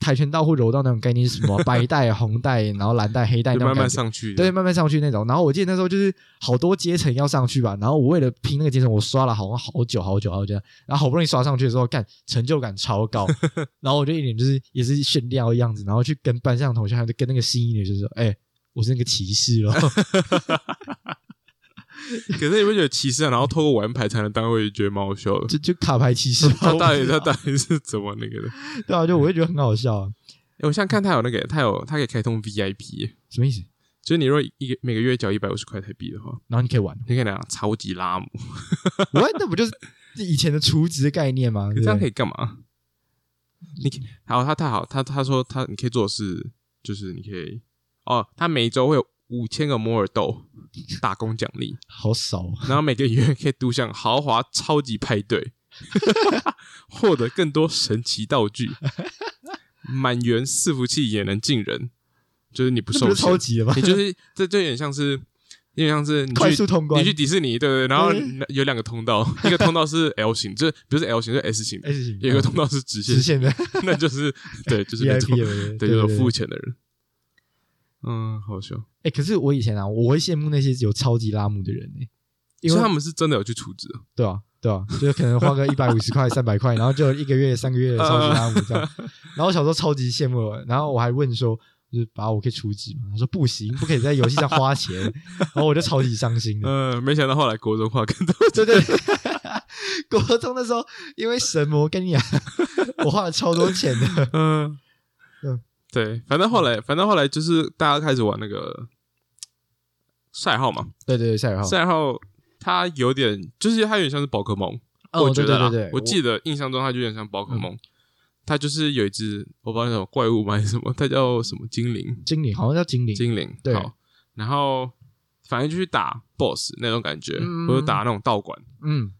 [0.00, 1.58] 跆拳道或柔道那种概念是什么？
[1.66, 3.82] 白带、红带，然后蓝带、黑带就慢那种感觉。
[3.82, 4.32] 慢上去。
[4.36, 5.26] 对，，慢慢上去那种。
[5.26, 10.54] 然后我记得那时候就是好多阶层要上去吧，然后我为了拼那个阶层，我刷了好像好久好久好久，
[10.86, 13.26] 然后好不容易刷上去的时候，干成就感超高，
[13.82, 18.32] 然后我就一脸就是也是炫耀的样子，然后去跟班上同学，还有跟那个新一女就是说，哎、
[18.74, 19.74] 我是那个骑士咯。
[22.38, 25.46] 可是你不觉得骑士啊，然后透过玩牌才能当，我也觉得蛮好笑的。
[25.46, 28.48] 就就卡牌骑士吧， 他到底他到底是怎么那个的？
[28.86, 30.08] 对啊，就我会觉得很好笑啊，
[30.58, 33.62] 哎，我现在看他有那个，他有他可以开通 VIP，什么意思？
[34.02, 38.26] 就是你如果一个每个月缴一百五十块台币的话，然后你可以玩，你可以拿超级拉姆。
[39.12, 39.72] 喂，那不就是
[40.16, 41.68] 以前的储值的概念吗？
[41.74, 42.58] 可 这样可以以干嘛？
[43.82, 46.50] 你可以好，他太好，他他说他你可以做的事
[46.82, 47.60] 就是你可以
[48.06, 50.46] 哦，他每周会有五千个摩尔豆
[51.00, 55.52] 打工奖励，好少啊，然后每个月可以独享豪华超级派对，
[56.88, 58.70] 获得更多神奇道具，
[59.88, 61.90] 满员伺服器也能进人，
[62.52, 63.74] 就是你不受这不超，级了吗？
[63.76, 65.20] 你就是这就有点像是。
[65.74, 68.12] 有点像是你去快速通关你去迪士尼，对不，对然后
[68.48, 76.74] 有两个通道，一个通道是 L 型，就是不是 L 型，是 S 型的，S 型有一个通道是直线直，线的那就是对，就是那 VIP 种，对，就是有付钱的人。
[78.06, 78.76] 嗯，好笑。
[79.02, 82.06] 哎、可是我以前啊，我会羡慕那些有超级拉姆的人呢、
[82.60, 88.88] 因为他们是真的有去处置哦，对啊，对啊，就是可能花个一百五十块、三百块，然后就一个月、三个月的超级拉姆这样。
[89.36, 91.56] 然后我小时候超级羡慕我，然后我还问说，
[91.92, 93.08] 就是把我可以出资吗？
[93.12, 95.00] 他说不行，不可以在游戏上花钱。
[95.38, 96.68] 然后我就超级伤心的。
[96.68, 98.34] 嗯，没想到后来国中化更多。
[98.52, 98.96] 对对对，
[100.10, 100.84] 国中的时候
[101.16, 102.22] 因为神魔跟你讲，
[103.04, 104.76] 我花了超多钱的。
[106.04, 108.88] 对，反正后来，反正后来就是大家开始玩那个
[110.32, 112.18] 赛号嘛，对对对，赛号，赛号
[112.60, 114.78] 它有点，就是它有点像是宝可梦，
[115.12, 117.76] 哦我觉得啦对对对对我记得印象中它就有点像宝可梦。
[118.46, 120.54] 它就是有一只我不知道那种怪物吗？
[120.54, 121.66] 还是什么，它叫什么？
[121.66, 123.92] 精灵，精灵好像叫精灵，精灵，对好，
[124.36, 124.90] 然后
[125.46, 127.68] 反正就去打 BOSS 那种感觉，嗯。
[127.68, 129.12] 或者打那种道馆，嗯，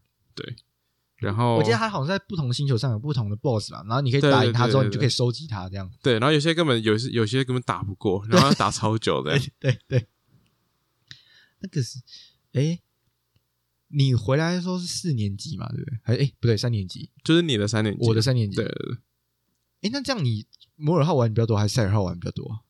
[1.18, 5.90] 然后我记得他好像在不同星球上有不同的 BOSS 吧，然后你可以对打赢它之后，你就可以收集他这样。
[6.02, 10.06] 对，然后有些根本有些有些根本打不过，然后要打超久的 对，对对，
[11.60, 11.98] 那个是，
[12.52, 12.80] 哎，
[13.88, 15.98] 你回来的时候是四年级嘛，对不对？
[16.04, 18.56] 还哎不对，三年级，就是你的三年级，我的三年级。
[18.56, 18.98] 对对对
[19.80, 22.60] 哎，那这样你摩尔号玩比较多，还是塞尔号玩比较多啊？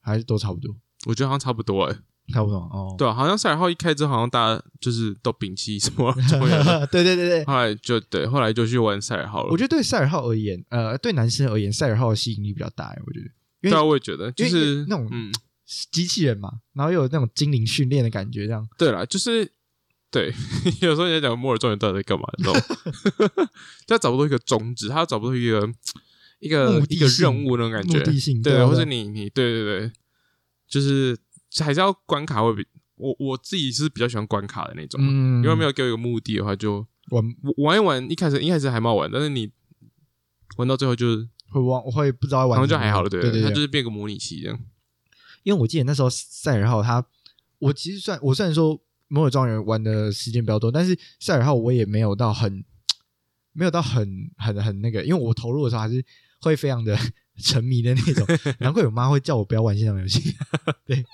[0.00, 0.76] 还是都差不多？
[1.06, 1.98] 我觉得好像差不多哎，
[2.32, 2.94] 差不懂哦。
[2.98, 6.12] 对啊，好像赛尔号一开之后，好像大家就是都摒弃什么
[6.90, 9.50] 对对对对，后来就对，后来就去玩赛尔号了。
[9.50, 12.94] 我觉得对赛尔号而言，呃，对男生而言，赛尔号的吸引力比较大。
[13.06, 13.26] 我觉得，
[13.62, 15.32] 因对啊，我也觉得，就是那种嗯，
[15.90, 18.68] 机器人嘛，然后又有那种精灵训练的感觉，这样。
[18.78, 19.50] 对啦，就是
[20.10, 20.32] 对，
[20.80, 23.48] 有时候人家讲摩尔庄园到底在干嘛，你知道吗？
[23.86, 25.68] 他找不到一个宗旨，他找不到一个
[26.38, 29.92] 一个一个任务那种感觉，目的性对，或者你你对对对，
[30.68, 31.16] 就是
[31.60, 32.66] 还是要关卡会比
[32.96, 37.24] 我我自己是比较喜欢关卡的那种，嗯，因为没有给我一个目的的话就，玩。
[37.58, 39.50] 玩一玩，一开始一开始还蛮好玩，但是你
[40.56, 44.58] 玩到最后就是会忘，我会不知道要玩什么，就还好了，对对对，它就是变个模拟器这样。
[45.42, 47.04] 因为我记得那时候赛尔号它，
[47.58, 52.64] 我其实算我虽然说摩尔庄园玩的时间比较多，但是赛尔号我也没有到很
[53.52, 56.04] 没有到很很很那个，因为我投入的时候还是
[56.40, 56.98] 会非常的
[57.38, 58.26] 沉迷的那种。
[58.60, 60.34] 难怪我妈会叫我不要玩线上游戏。
[60.86, 61.04] 对，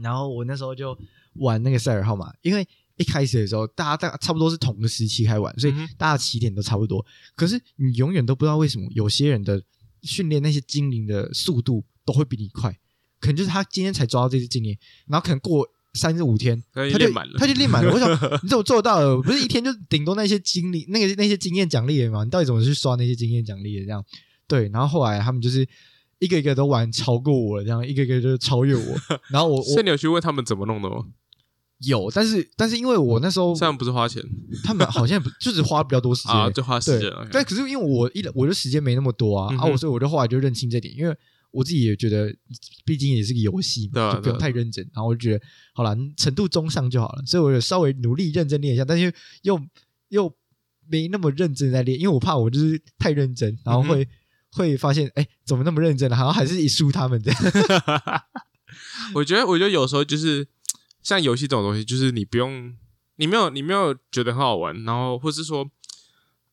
[0.00, 0.96] 然后我那时候就
[1.34, 2.66] 玩那个赛尔号嘛，因为
[2.96, 7.04] 一开始的时候大家大差不多是同个时期开玩，所以大家起点都差不多。
[7.34, 9.62] 可是你永远都不知道为什么有些人的
[10.02, 12.70] 训练那些精灵的速度都会比你快，
[13.18, 14.76] 可能就是他今天才抓到这只精灵，
[15.08, 17.92] 然后可能过三至五天，他就练满了他就练满了。
[17.92, 18.10] 我想
[18.42, 19.16] 你怎么做到的？
[19.22, 22.22] 不是一天就顶多那些经历，那个那些经验奖励的吗？
[22.22, 23.84] 你到底怎么去刷那些经验奖励的？
[23.86, 24.04] 这样
[24.46, 25.66] 对，然后后来他们就是
[26.18, 28.96] 一个一个都玩超过我了，这样一个一个就超越我。
[29.30, 31.04] 然后我我所以你有去问他们怎么弄的吗？
[31.78, 34.22] 有，但是但是因为我那时候虽然不是花钱
[34.62, 37.26] 他们好像不 就只花比较多时间啊，就花时对间了。
[37.30, 41.14] 对，可是因为我一我的时间没那么多啊，啊，嗯哼我所以我就后来就认清这点，因为
[41.50, 42.32] 我自己也觉得，
[42.84, 44.84] 毕竟也是个游戏嘛，就不用太认真。
[44.94, 49.60] 然后我就觉得，好了，程度中上就好了，所以我有稍微努力认真练一下，但是又
[50.08, 50.32] 又
[50.88, 54.06] 没那么认真在练，因为我怕我就是太认真，然后嗯
[54.54, 57.40] 会、会发现，哎，怎么那么认真了，好像还是一输他们这样。
[59.14, 60.46] 我觉得，我觉得有时候就是
[61.02, 62.74] 像游戏这种东西，就是你不用，
[63.16, 65.68] 你没有，你没有觉得很好玩，然后或是说，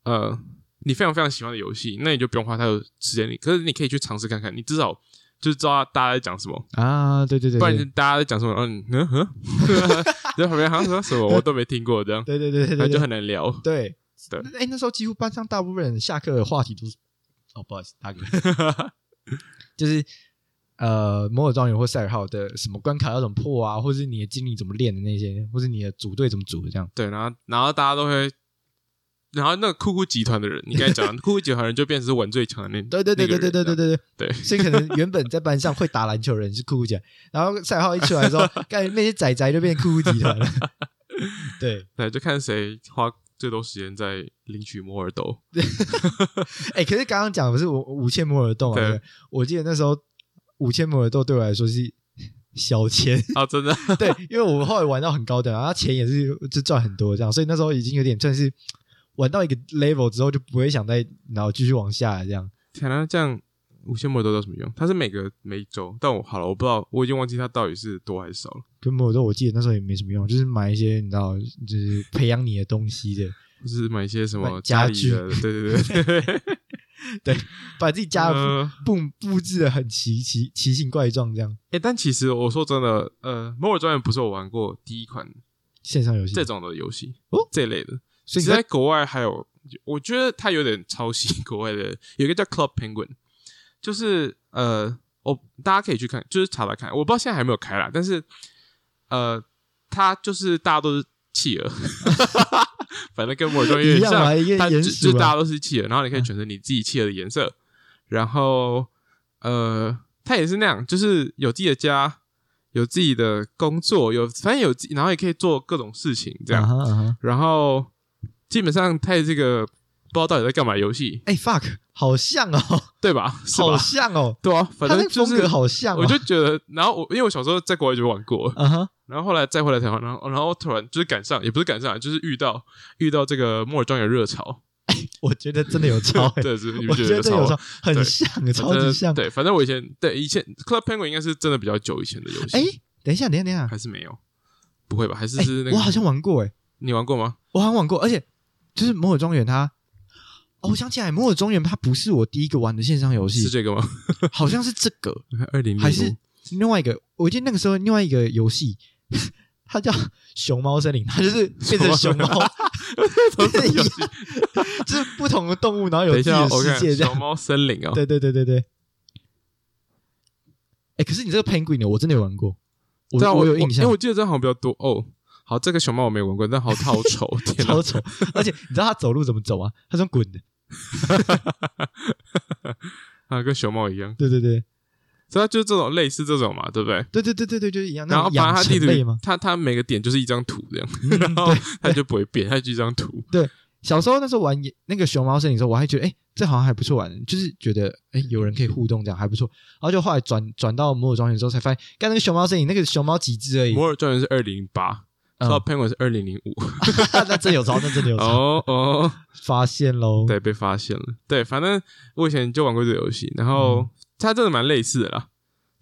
[0.04, 0.38] 呃，
[0.80, 3.38] 你非常非常喜欢的游戏，那你就不用花太多时间你。
[3.38, 4.94] 可是你可以去尝试看看，你至少
[5.40, 9.28] 就是知道大家在讲什么， 啊，对对对不然大家在讲什么，嗯嗯嗯，
[10.38, 13.50] 在旁边好像说什么我都没听过，这样，对对对对对那就很难聊。
[13.64, 13.96] 对
[14.30, 16.96] 对哎，那时候几乎班上大部分人下课的话题都是，
[17.56, 18.22] 哦，不好意思，大哥，
[19.78, 20.06] 就是
[20.78, 26.90] 呃，摩尔庄园或赛尔号的什么关卡要怎么破啊，或是你的精力怎么练的那些，或是你的组队怎么组的这样。
[26.96, 28.30] 对，然后然后大家都会。
[29.34, 40.46] 然后那个酷酷集团的人，你刚才讲的 酷酷集团的人就变成是玩最强的那对对对对对对对对对对所以可能原本在班上会打篮球的人是酷酷集团，然后赛尔号一出来之后，干那些仔仔就变酷酷集团了。
[41.62, 43.10] 对，对，就看谁花
[43.42, 45.36] 最多时间在领取摩尔豆。
[46.76, 49.00] 哎，可是刚刚讲的不是我五千摩尔豆啊？
[49.32, 49.98] 我记得那时候
[50.60, 51.92] 五千摩尔豆对我来说是
[52.54, 53.20] 小钱。
[53.34, 58.54] 啊，真的， 对，因为我后来玩到很高的，然后钱也是就赚很多这样，所以那时候已经有点算是
[59.16, 62.48] 玩到一个 level 之后，就不会想再然后继续往下来这样。
[62.74, 63.42] 天啊，这样
[63.86, 64.72] 五千摩尔豆有什么用？
[64.76, 68.62] 它是每个每一周，但我好了，我不知道，我已经忘记它到底是多还是少了。
[68.80, 73.30] 跟摩尔豆我记得那时候也没什么用，就是买一些你知道，就是培养你的东西的，
[73.64, 76.42] 就是买一些什么买家具里的，对对对
[77.24, 77.38] 对，
[77.80, 78.32] 把自己家
[78.86, 81.58] 布布置的很奇奇奇形怪状这样。
[81.72, 85.28] 哎，但其实我说真的，呃，摩尔庄园不是我玩过第一款
[85.82, 88.00] 线上游戏这种的游戏哦这类的。
[88.24, 89.46] 所以在国外还有，
[89.84, 93.10] 我觉得它有点抄袭国外的，有一个叫 Club Penguin，
[93.82, 98.24] 就是呃，我大家可以去看，就是查查看，我不知道现在还没有开啦，但是
[99.10, 99.44] 呃，
[99.90, 101.70] 它就是大家都是企鹅，
[103.16, 104.22] 反正跟摩尔庄园有一点像，
[104.58, 107.54] 它就大家都是企鹅，然后你可以选择你自己企鹅的颜色，
[108.08, 108.88] 然后
[109.40, 112.20] 呃，它也是那样，就是有自己的家，
[112.74, 116.64] 有自己的工作，有反正有，然后也可以做各种事情这样，
[117.22, 117.92] 然后
[118.50, 119.68] 基本上它也是个
[120.14, 122.60] 不知道到底在干嘛游戏，哎 fuck，好像哦，
[123.02, 123.34] 对吧？
[123.46, 123.78] 是好？
[123.78, 132.64] 像哦，对啊，反正就是风格好像哦，我就觉得，然后我因为我小时候在国外就玩过，啊哈，然后后来再回来台湾，然后然后突然就是赶上，也不是赶上，就是遇到
[132.98, 134.62] 遇到这个摩尔庄园热潮，
[135.22, 139.14] 我觉得真的有超欸， 对，是你我们觉得真的有潮很像，超级像。
[139.14, 142.64] 对，反正我以前对以前 Club Penguin 应该是真的比较久以前的游戏，哎，
[143.04, 144.18] 等一下，等一下，等一下，还是没有？
[144.88, 145.16] 不会吧？
[145.16, 145.78] 还是哎是那个？
[145.78, 147.38] 我好像玩过，哎，你玩过吗？
[147.54, 148.26] 我好像玩过，而且
[148.76, 149.72] 就是摩尔庄园它。
[150.62, 153.84] 哦，我想起来，摩尔庄园它不是我第一个玩的线上游戏，是这个吗？
[154.32, 156.16] 好像是这个， 二零还是
[156.52, 157.02] 另外一个。
[157.16, 158.78] 我记得那个时候另外一个游戏，
[159.66, 159.92] 它叫
[160.36, 162.28] 熊猫森林，它就是变成熊猫，
[163.36, 163.90] 都是游戏。
[164.86, 167.14] 就是不同的动物，然后有自己的世界这样。
[167.14, 168.66] 小猫森林哦，对对对对对。
[170.98, 172.56] 哎，可是你这个 Penguin 呢，我真的有玩过，
[173.12, 175.06] 我对啊，我有印象因为我，记得这好像比较多哦。
[175.44, 177.82] 好，这个熊猫我没玩过，但好它好丑， 天哪超！
[177.82, 178.04] 丑。
[178.34, 179.72] 而且你知道它走路怎么走啊？
[179.90, 180.40] 它是用滚的。
[183.28, 184.64] 啊，跟熊猫一样，对对对
[185.30, 187.02] 所以它就是这种类似这种嘛，对不对？
[187.12, 188.06] 对对对对对，就是一样。
[188.08, 189.04] 那然后种养反正它地？
[189.04, 193.24] 图它它每个点就是一张图这样，嗯 然后对，它就不会变，它就一张图。
[193.32, 193.50] 对
[193.82, 199.50] 小时候那时候玩也那个熊猫森林的时候，我还觉得哎、诶这好像还不错玩，就是觉得哎、诶有人可以互动这样还不错。
[199.82, 205.06] 然后就后来转转到摩尔庄园之后，才发现，干那个熊猫森林那个熊猫几只而已，摩尔庄园是二零零八
[205.42, 206.54] 嗯，Club Penguin 是二零零五。
[207.28, 209.12] 那真有招，那真的有招，哦哦，
[209.44, 210.26] 发现喽。
[210.28, 211.04] 对，被发现了。
[211.28, 211.82] 对，反正
[212.16, 215.28] 我以前就玩过这个游戏，然后嗯它真的蛮类似的啦。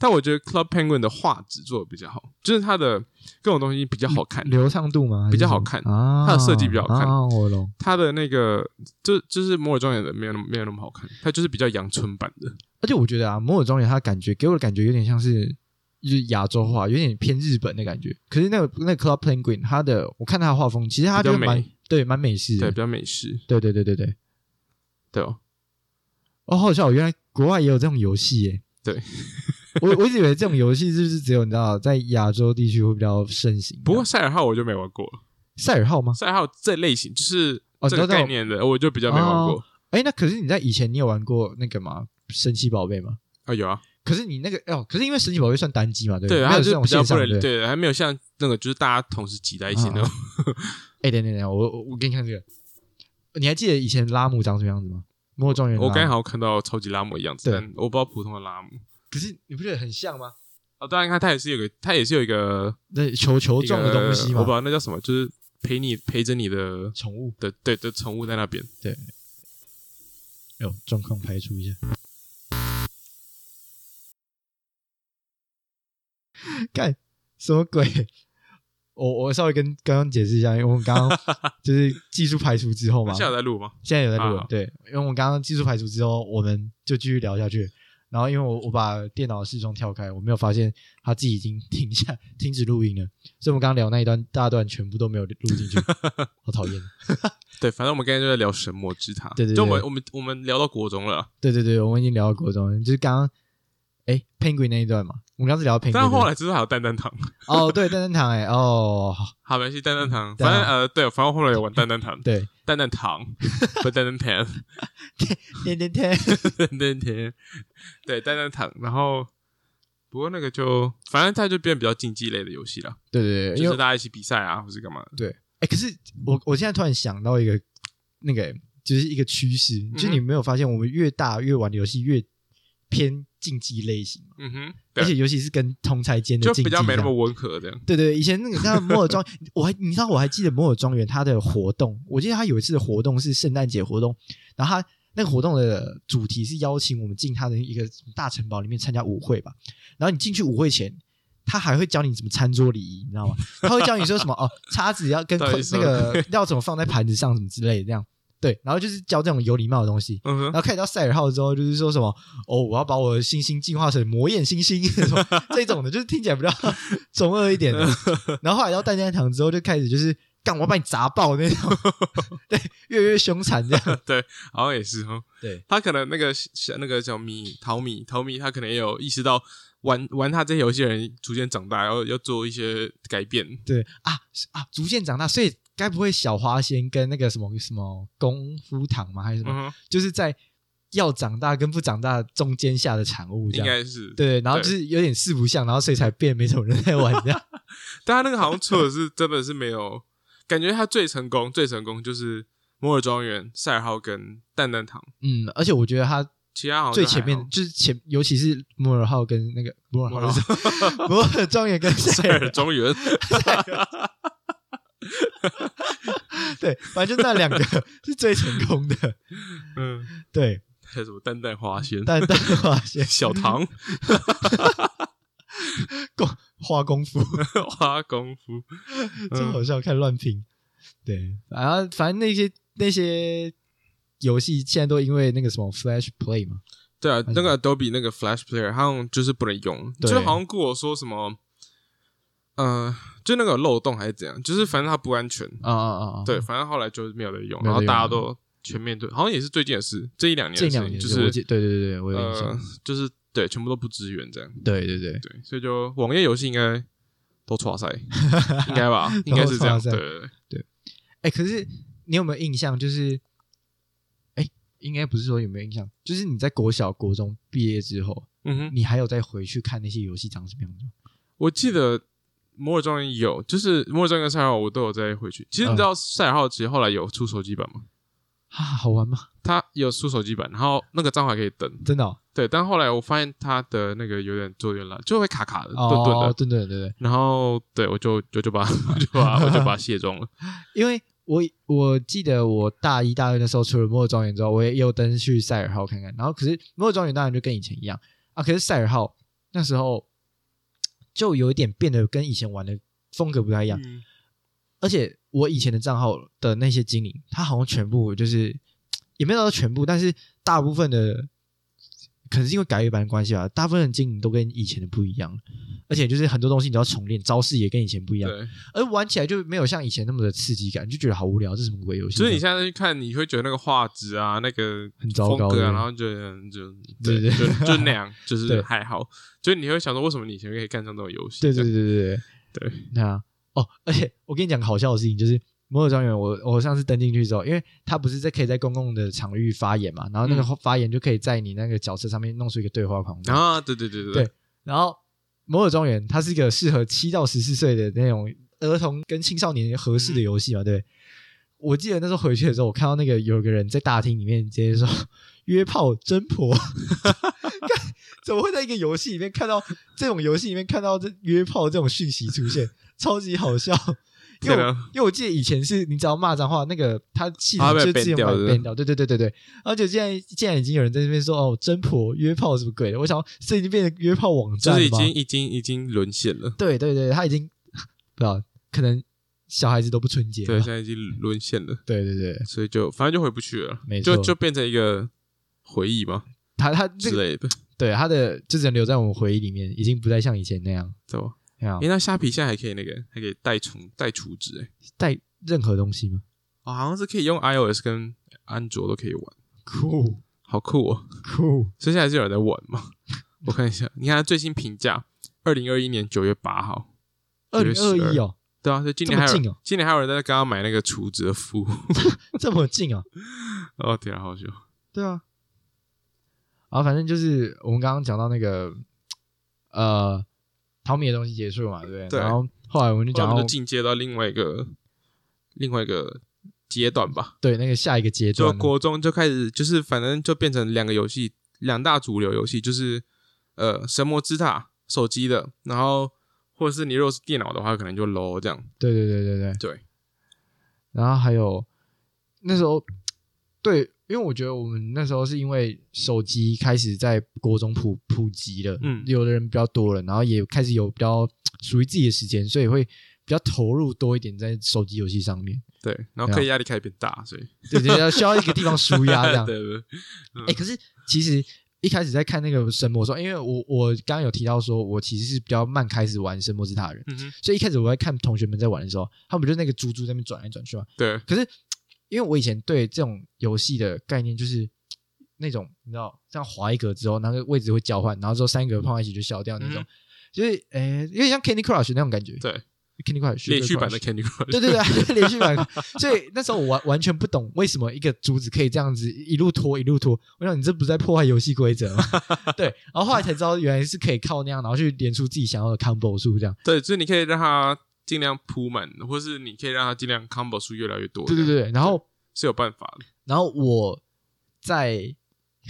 [0.02, 2.98] 但我觉得 Club Penguin 的画质做的比较好，就是它的
[3.42, 5.26] 各种东西比较好看，流畅度吗？
[5.26, 7.70] 还是什么比较好看啊，它的设计比较好看啊，我懂。
[7.78, 8.66] 它的那个
[9.04, 12.50] 就就是摩尔庄园的没有那么没有那么好看，它就是比较阳春版的。
[12.82, 15.54] 而且我觉得啊，摩尔庄园它感觉给我的感觉有点像是
[16.02, 18.16] 就是亚洲化，有点偏日本的感觉。
[18.30, 22.78] 可是那个那个 Club Penguin 它的，我看它的画风，其实它就蛮对蛮美式的对，的比。
[22.78, 24.16] 较美式，对对对对对。
[25.12, 25.38] 对哦，
[26.46, 26.92] 哦，好笑！
[26.92, 28.62] 原来国外也有这种游戏耶。
[28.84, 29.02] 对，
[29.82, 33.80] 我我一直以为这种游戏是不是只有你知道在亚洲地区会比较盛行？
[33.84, 35.24] 不过赛尔号我就没玩过了，
[35.58, 36.14] 赛尔号吗？
[36.14, 39.64] 赛尔号这类型就是这个哦你知道概念的，我就比较没玩过。
[39.90, 42.06] 哎，那可是你在以前你有玩过那个吗？
[42.30, 43.18] 神奇宝贝吗？
[43.46, 47.26] 啊，有啊，可是你那个哦，可是因为神奇宝贝算单机嘛，对不对，没有这种它就比较线上的。
[47.28, 50.10] 不能对，还没有像那个就是大家同时挤在一起那种。
[51.04, 52.44] 哎，等等等，我我我给你看这个，
[53.40, 55.04] 你还记得以前拉姆长什么样子吗？
[55.36, 55.90] 摩尔庄园的拉姆。
[55.90, 58.70] 我刚才好像看到超级拉姆的样子，但我不知道普通的拉姆。
[59.12, 60.34] 可是你不觉得很像吗？
[60.80, 65.30] 哦，当然看它也是有个，它也是有一个那球球状的东西嘛我不知，道那叫什么，就是
[65.62, 67.32] 陪你陪着你的宠物。
[67.40, 68.64] 的对的宠物在那边。
[68.82, 68.98] 对
[70.58, 71.74] 有状况排除一下。
[76.74, 76.96] 干
[77.38, 78.08] 什么鬼？
[78.94, 81.20] 我我稍微跟刚刚解释一下，因为我们刚刚
[81.64, 83.72] 就是技术排除之后嘛， 现在有在录吗？
[83.82, 87.70] 现在有在录啊，对，因为我们刚刚技术排除之后，我们就继续聊下去。
[88.10, 90.74] 然后因为我我把电脑的视窗跳开，我没有发现
[91.04, 93.08] 他自己已经停下停止录音了，
[93.40, 95.80] 所以我们刚刚聊那一段大段全部都没有录进去，
[96.44, 96.82] 好讨厌。
[97.62, 103.30] 对，反正我们刚才就在聊神魔之塔，对对对就我们我们我们聊到国中了，对对对，我们已经聊到国中了，就是刚刚
[104.10, 107.14] 哎 Penguin 那一段嘛，我们刚刚是聊 Penguin，但后来之后还有蛋蛋糖，
[107.48, 109.26] 哦对蛋蛋糖哎哦好。
[109.44, 112.48] 好，没关系，蛋蛋糖，反正呃，对，反正后来有玩蛋蛋糖， 对。
[112.66, 113.24] 蛋蛋糖。
[113.82, 114.46] 不蛋蛋甜，
[115.64, 116.18] 天天天。
[116.58, 117.34] 蛋蛋甜，
[118.06, 119.26] 对，蛋蛋糖，然后
[120.10, 125.02] 不过那个就反正它就变比较竞技类的游戏了，对对对，就是大家一起比赛啊，或是干嘛。
[125.04, 125.36] 的，对。
[125.60, 125.88] 哎可是
[126.26, 127.60] 我我现在突然想到一个
[128.20, 129.94] 那个就是一个趋势，嗯。
[129.94, 132.24] 就是你没有发现我们越大越玩的游戏越
[132.88, 134.36] 偏竞技类型吗？
[134.40, 144.16] 嗯哼，而且，尤其是跟同才间的就竞技这样比较没那么温和这样，对对，以前那个像摩尔庄， 我还你知道我还记得摩尔庄园它的活动，我记得它有一次的活动是圣诞节活动，
[144.56, 149.52] 然后它那个活动的主题是邀请我们进它的一个大城堡里面参加舞会吧，
[149.98, 150.94] 然后你进去舞会前。
[151.52, 153.34] 他还会教你怎么餐桌礼仪，你知道吗？
[153.64, 158.06] 他会教你说什么哦，叉子要跟那个要怎么放在盘子上，什么之类的，这样
[158.42, 158.60] 对。
[158.64, 160.20] 然后就是教这种有礼貌的东西。
[160.24, 162.08] 嗯哼，然后开始到赛尔号之后，就是说什么
[162.48, 164.82] 哦，我要把我的星星进化成魔焰星星
[165.54, 166.50] 这种的，就是听起来比较
[167.14, 167.80] 中二一点的。
[168.42, 171.78] 然后后来到蛋蛋堂之后，就开始就是干，我要把你砸爆那种，
[172.48, 174.00] 对，越来越凶残这样。
[174.06, 174.24] 对，
[174.54, 175.22] 好像也是哈。
[175.42, 179.42] 对他可能那个小那个叫米淘米淘米，他可能也有意识到
[179.82, 183.46] 玩玩他这些游戏的人逐渐长大，然后要做一些改变。
[183.66, 184.14] 对啊
[184.52, 189.24] 啊，逐渐长大，所以该不会小花仙跟那个什么什么功夫堂吗？
[189.24, 189.52] 还是什么？
[189.54, 190.36] 嗯，就是在
[190.92, 193.50] 要长大跟不长大中间下的产物。
[193.52, 194.14] 应该是。
[194.16, 197.42] 对，然后就是有点四不像，然后所以才变没什么人在玩这样。
[198.04, 200.02] 但他那个好像错的是真的是没有，
[200.48, 202.46] 感觉他最成功最成功就是
[202.80, 212.94] 摩尔庄园、赛尔号跟蛋蛋糖，嗯，而且我觉得他其他好像最前面就是前，尤其是摩尔号跟那个摩尔摩尔号摩 尔庄园跟赛塞尔， 尔庄园，
[216.60, 217.58] 对，反正就那两个
[218.04, 219.16] 是最成功的。
[219.78, 223.66] 嗯， 对，还有什么蛋蛋花仙、蛋蛋花仙小唐
[226.16, 226.28] 功
[226.62, 227.24] 花功夫，
[227.70, 228.64] 花功夫，
[229.36, 230.46] 真好笑，看乱拼。
[231.06, 233.54] 对，然后反正那些那些
[234.20, 236.62] 游戏现在都因为那个什么 Flash Play 嘛，
[237.00, 241.38] 对啊，那个 Adobe 那个 Flash Player 好像就是不能用，就好像跟我说什么，
[242.56, 242.96] 呃，
[243.30, 245.48] 就那个漏洞还是怎样，就是反正它不安全。
[245.62, 246.24] 啊啊啊啊！
[246.26, 254.52] 对，反正后来就没有人用，然后大家都全面对，好像也是最近的事，这一两年这两的事情，就是对对对对，我有印呃象。，就是对，全部都不支援这样。
[254.66, 256.84] 对对对，对，所以就网页游戏应该
[257.46, 257.88] 都错赛，
[258.70, 259.12] 应该吧？
[259.26, 259.80] 应该是这样。
[259.80, 260.66] 对对对，
[261.22, 261.68] 哎，可是
[262.06, 262.78] 你有没有印象？
[262.80, 263.20] 就是，
[264.34, 270.90] 哎，应该不是说有没有印象，就是你在国小、国中毕业之后，嗯哼，你还有再回去看那些游戏长什么样子吗？
[271.38, 272.02] 我记得
[272.60, 275.48] 摩尔庄园有，就是摩尔庄园跟赛尔号我都有再回去。
[275.50, 277.82] 其实你知嗯道赛尔号其实后来有出手机版吗？
[278.50, 279.18] 啊，好玩吗？
[279.44, 281.72] 它有出手机版，然后那个账号还可以登。
[281.84, 286.34] 真的哦，对，但后来我发现它的那个有点做有点烂，就会卡卡的、顿顿哦，的。
[286.34, 290.28] 顿顿对对，然后对我就就就把我就把 我就把它卸妆了。
[290.74, 296.12] 因为我我记得我大一大二的时候，除了摩尔庄园之后，我也有登去赛尔号看看。
[296.18, 298.00] 然后可是摩尔庄园当然就跟以前一样
[298.34, 299.16] 啊，可是赛尔号
[299.52, 300.04] 那时候
[301.14, 302.80] 就有一点变得跟以前玩的
[303.12, 304.04] 风格不太一样，嗯。
[304.82, 308.58] 而且我以前的账号的那些精灵，它好像全部就是
[309.18, 311.28] 也没有到全部，但是大部分的
[312.30, 315.36] 可能是因为改月版的关系吧，大部分的经营都跟以前的不一样，
[315.88, 322.18] 而且就是很多东西你都要重练，招式也跟以前不一样，对，而玩起来就没有像以前那么的刺激感，就觉得好无聊，这是什么鬼游戏？
[322.18, 326.72] 所以你现在去看，你会觉得那个画质啊，那个很糟糕然后就嗯就
[327.04, 329.02] 对对就就那样，就是还好。
[329.42, 331.42] 所以你会想说，为什么你以前可以干上这种游戏？
[331.42, 332.20] 对对对对对
[332.54, 333.22] 对，那啊！
[333.54, 340.58] 哦，而且我跟你讲个好笑的事情，就是摩尔庄园，我我上次登进去之后，因为他不是在可以在公共的场域发言嘛，然后那个嗯。
[340.62, 344.30] 发言就可以在你那个角色上面弄出一个对话框，啊，对对对对对
[344.64, 344.94] 然后
[345.46, 350.84] 摩尔庄园它是一个适合七到十四岁的那种儿童跟青少年合适的游戏嘛，对。
[351.60, 354.88] 我记得那时候回去的时候，我看到那个有个人在大厅里面直接说
[355.46, 356.56] “约炮真婆”，
[357.04, 357.94] 干
[358.24, 359.62] 怎么会在一个游戏里面看到
[359.98, 363.76] 这种游戏里面看到这约炮这种讯息出现，超级好笑。
[364.42, 369.34] 因为我对啊因为我记得以前是你只要骂脏话，那个他系他会被统就自动掉的把你 ban 掉，对对对对对。
[369.64, 376.54] 而且现在现在已经有人在那边说哦真婆约炮什么鬼的，我想这已经变成约炮网站了吗是已经已经已经沦陷了。
[376.58, 377.50] 对对对，他已经
[378.16, 379.04] 不知道，可能
[379.48, 380.48] 小孩子都不纯洁了。
[380.48, 385.10] 对，现在已经沦陷了，对对对，所以就反正就回不去了，没错就就变成一个
[385.64, 386.24] 回忆嘛
[386.56, 390.94] 他他这个之类的，对他的就只能留在我们回忆里面，已经不再像以前那样。
[391.08, 391.28] 对吧？
[391.60, 396.22] 没有诶，那虾皮现在还可以那个，还可以带充带储值，哎，带任何东西吗？
[396.64, 399.24] 哦，好像是可以用 iOS 跟安卓都可以玩，
[399.66, 401.06] 酷好酷哦！
[401.24, 402.84] 酷，所以现在还是有人在玩吗？
[403.46, 405.06] 我看一下，你看它最新评价，
[405.44, 406.96] 二零二一年九月八号，
[407.52, 411.68] 二零二一哦，对啊，所以今年还有今年还有人在刚刚买那个储值的服务，
[412.40, 413.04] 这么近啊？
[413.78, 414.46] 哦天啊，好笑，
[414.92, 415.22] 对啊。
[416.70, 418.76] 然后反正就是我们刚刚讲到那个
[419.72, 420.24] 呃
[420.90, 422.10] 淘米的东西结束嘛，对不对？
[422.10, 422.20] 对。
[422.20, 424.66] 然后后来我们就讲就进阶到另外一个
[425.54, 426.20] 另外一个
[426.68, 433.04] 阶段吧，对那个下一个阶段就，国中就开始，就是反正就变成两个游戏，两大主流游戏，就是
[433.54, 436.12] 呃神魔之塔手机的，然后
[436.56, 439.54] 或者是你如果是电脑的话，可能就 low 这样，对对对对对。
[439.60, 439.80] 对，
[440.92, 441.64] 然后还有
[442.42, 442.84] 那时候，
[443.62, 451.30] 对，因为我觉得我们那时候是因为手机开始在国中普普及了，嗯有的人比较多了，然后也开始有比较
[451.62, 455.62] 属于自己的时间，所以会比较投入多一点在手机游戏上面。
[455.82, 459.46] 对，然后课业压力开始变大，所以对对，要需要一个地方舒压这样。
[459.48, 459.82] 对对，
[460.48, 461.42] 哎、可是其实
[461.82, 470.84] 一开始在看那个神魔的时候，因为我我刚刚有提到说，我其实是比较慢开始玩神魔之塔的人，嗯，所以一开始我在看同学们在玩的时候，他们就那个猪猪在那边转来转去嘛。
[470.98, 471.48] 对，可是
[472.10, 474.70] 因为我以前对这种游戏的概念就是
[475.38, 479.86] 那种你知道，这样滑一格之后，那个位置会交换，然后之后三格碰在一起就消掉那种，嗯
[480.32, 482.34] 就是诶有点像 Candy Crush 那种感觉。
[482.34, 482.52] 对
[483.04, 485.56] ，，Candy Crush 连续版的 Candy Crush，Crush 对对对，连续版。
[486.00, 490.20] 所以那时候我完完全不懂为什么一个竹子可以这样子一路拖一路拖。
[490.40, 492.04] 我想你这不是在破坏游戏规则吗？
[492.56, 496.56] 对，然后后来才知道原来是可以靠那样，然后去连出自己想要的 combo 数这样。
[496.64, 497.76] 对，所以你可以让它
[498.10, 502.04] 尽量铺满，或是你可以让它尽量 combo 数越来越多，对对对，然后
[502.34, 504.02] 是有办法的，然后我
[504.60, 505.16] 在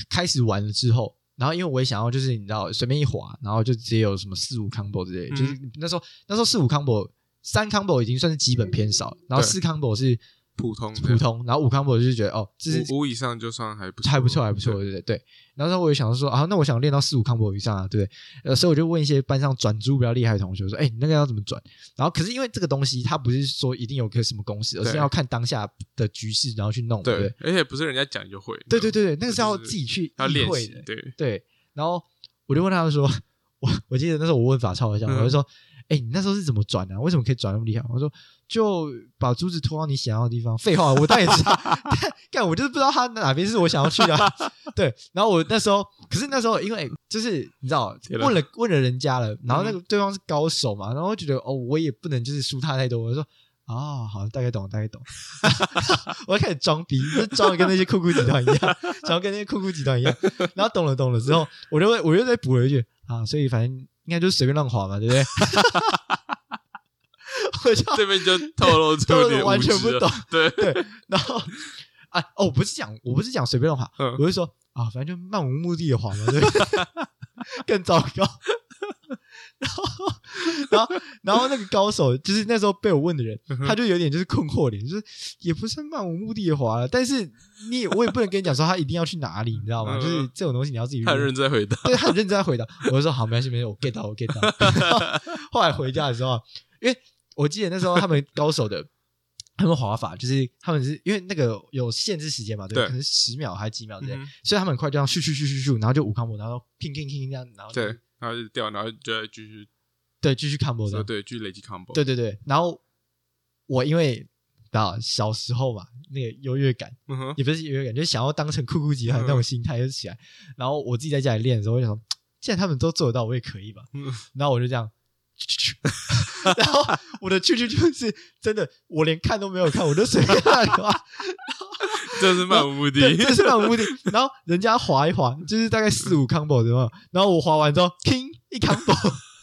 [0.09, 5.35] 开始玩了之后，然后因为我也想要，就是你知道，随便一滑，然后就直接有什么四五 combo 之类的，嗯。
[5.35, 7.11] 就是那时候那时候四五 combo
[7.41, 10.17] 三 combo 已经算是基本偏少，然后四 combo 是
[10.55, 15.21] 普通普通，然后五 combo 就是觉得哦，这是五五以上就算还不错，还不错，还不错，对对对。
[15.67, 18.51] 然后我也想说啊，那我想练到四五 combo 以上啊，对不对？
[18.51, 21.61] 呃，所以我就问一些班上转珠比较厉害的同学说，哎，你那个要怎么转？
[21.95, 31.43] 然后可是因为这个东西它不是说一定有个什么公式，而是要看当下的局势，然后去弄，对不对对？，而且不是人家讲就会，对对对对，那个是要自己去要练习意会的，，对，对，
[31.73, 32.01] 然后
[32.47, 33.09] 我就问他们说，
[33.59, 35.45] 我我记得那时候我问法超一下，嗯我就说，
[35.89, 37.01] 哎、你那时候是怎么转的、啊？
[37.01, 37.83] 为什么可以转那么厉害？
[37.89, 38.11] 我说，
[38.49, 40.57] 就把珠子拖到你想要的地方。
[40.57, 44.29] 废话，我当然知道， 但干我就是不知道他哪边是我想要去的啊、
[44.75, 53.25] 对，然后我那时候，可是那时候因为就是你知道问了问了人家了，然后那个对方是高手嘛，然后我觉得哦，我也不能就是输他太多，我就说。
[53.71, 54.99] 哦，好，大概懂，大概懂。
[56.25, 58.57] 我就开始装逼，就装的跟那些酷酷集团一样，
[59.03, 60.15] 想要跟那些酷酷集团一样。
[60.55, 65.23] 然后懂了懂了之后，我就会我又再补了一句啊，所以反正应该就是随便乱划嘛，对不对？
[67.65, 71.37] 我就这边就透露出透露完全不懂，对，对，然后
[72.09, 76.41] 啊哦，我不是讲我不是讲随便乱滑，嗯我是说啊，反正就漫无目的的滑嘛，对
[77.67, 78.27] 更糟糕。
[79.57, 79.83] 然后
[80.69, 83.37] 然后然后那个高手就是那时候被我问的人，
[83.67, 85.03] 他就有点就是困惑脸，就是
[85.39, 87.29] 也不是漫无目的的滑了，但是
[87.69, 89.97] 你也我也不能跟你讲说他一定要去哪里，你知道吗？
[89.97, 91.75] 嗯就是这种东西你要自己他很认真回答。
[91.83, 92.65] 对，他很认真回答。
[92.85, 95.21] 我就说好，没关系，没关系，我 get 到，我 get 到。
[95.51, 96.39] 后来回家的时候，
[96.79, 96.97] 因为
[97.39, 98.85] 我记得那时候他们高手的
[99.55, 109.67] 他们滑法，就是他们是因为那个有限制时间嘛，对不对，可能十秒还是几秒之类，嗯所以他们很快就这样咻咻咻咻咻，然后就五 combo，然后拼拼拼这样，然后就对，然后就掉，然后就再继续
[110.19, 110.99] 对继续 combo 这样。
[110.99, 111.93] 说对，继续累积 combo。
[111.93, 112.81] 对对对，然后
[113.67, 114.27] 我因为
[114.71, 120.17] 啊小时候嘛，那个优越感嗯，也不是优越感，就是想要当成酷酷吉他的那种心态就起来。
[120.57, 122.01] 然后我自己在家里练的时候，我就想，
[122.41, 123.83] 既然他们都做得到，我也可以吧。
[123.93, 124.89] 嗯然后我就这样，
[126.57, 126.85] 然后
[127.21, 130.91] 我的去去就是真的，我连看都没有看，我就随便乱滑。
[132.21, 132.99] 这是漫无目的。
[132.99, 133.83] 对，这是漫无目的。
[134.11, 136.89] 然后人家滑一滑，就是大概四五 combo 对吗？
[137.11, 138.93] 然后我滑完之后，king 一 combo，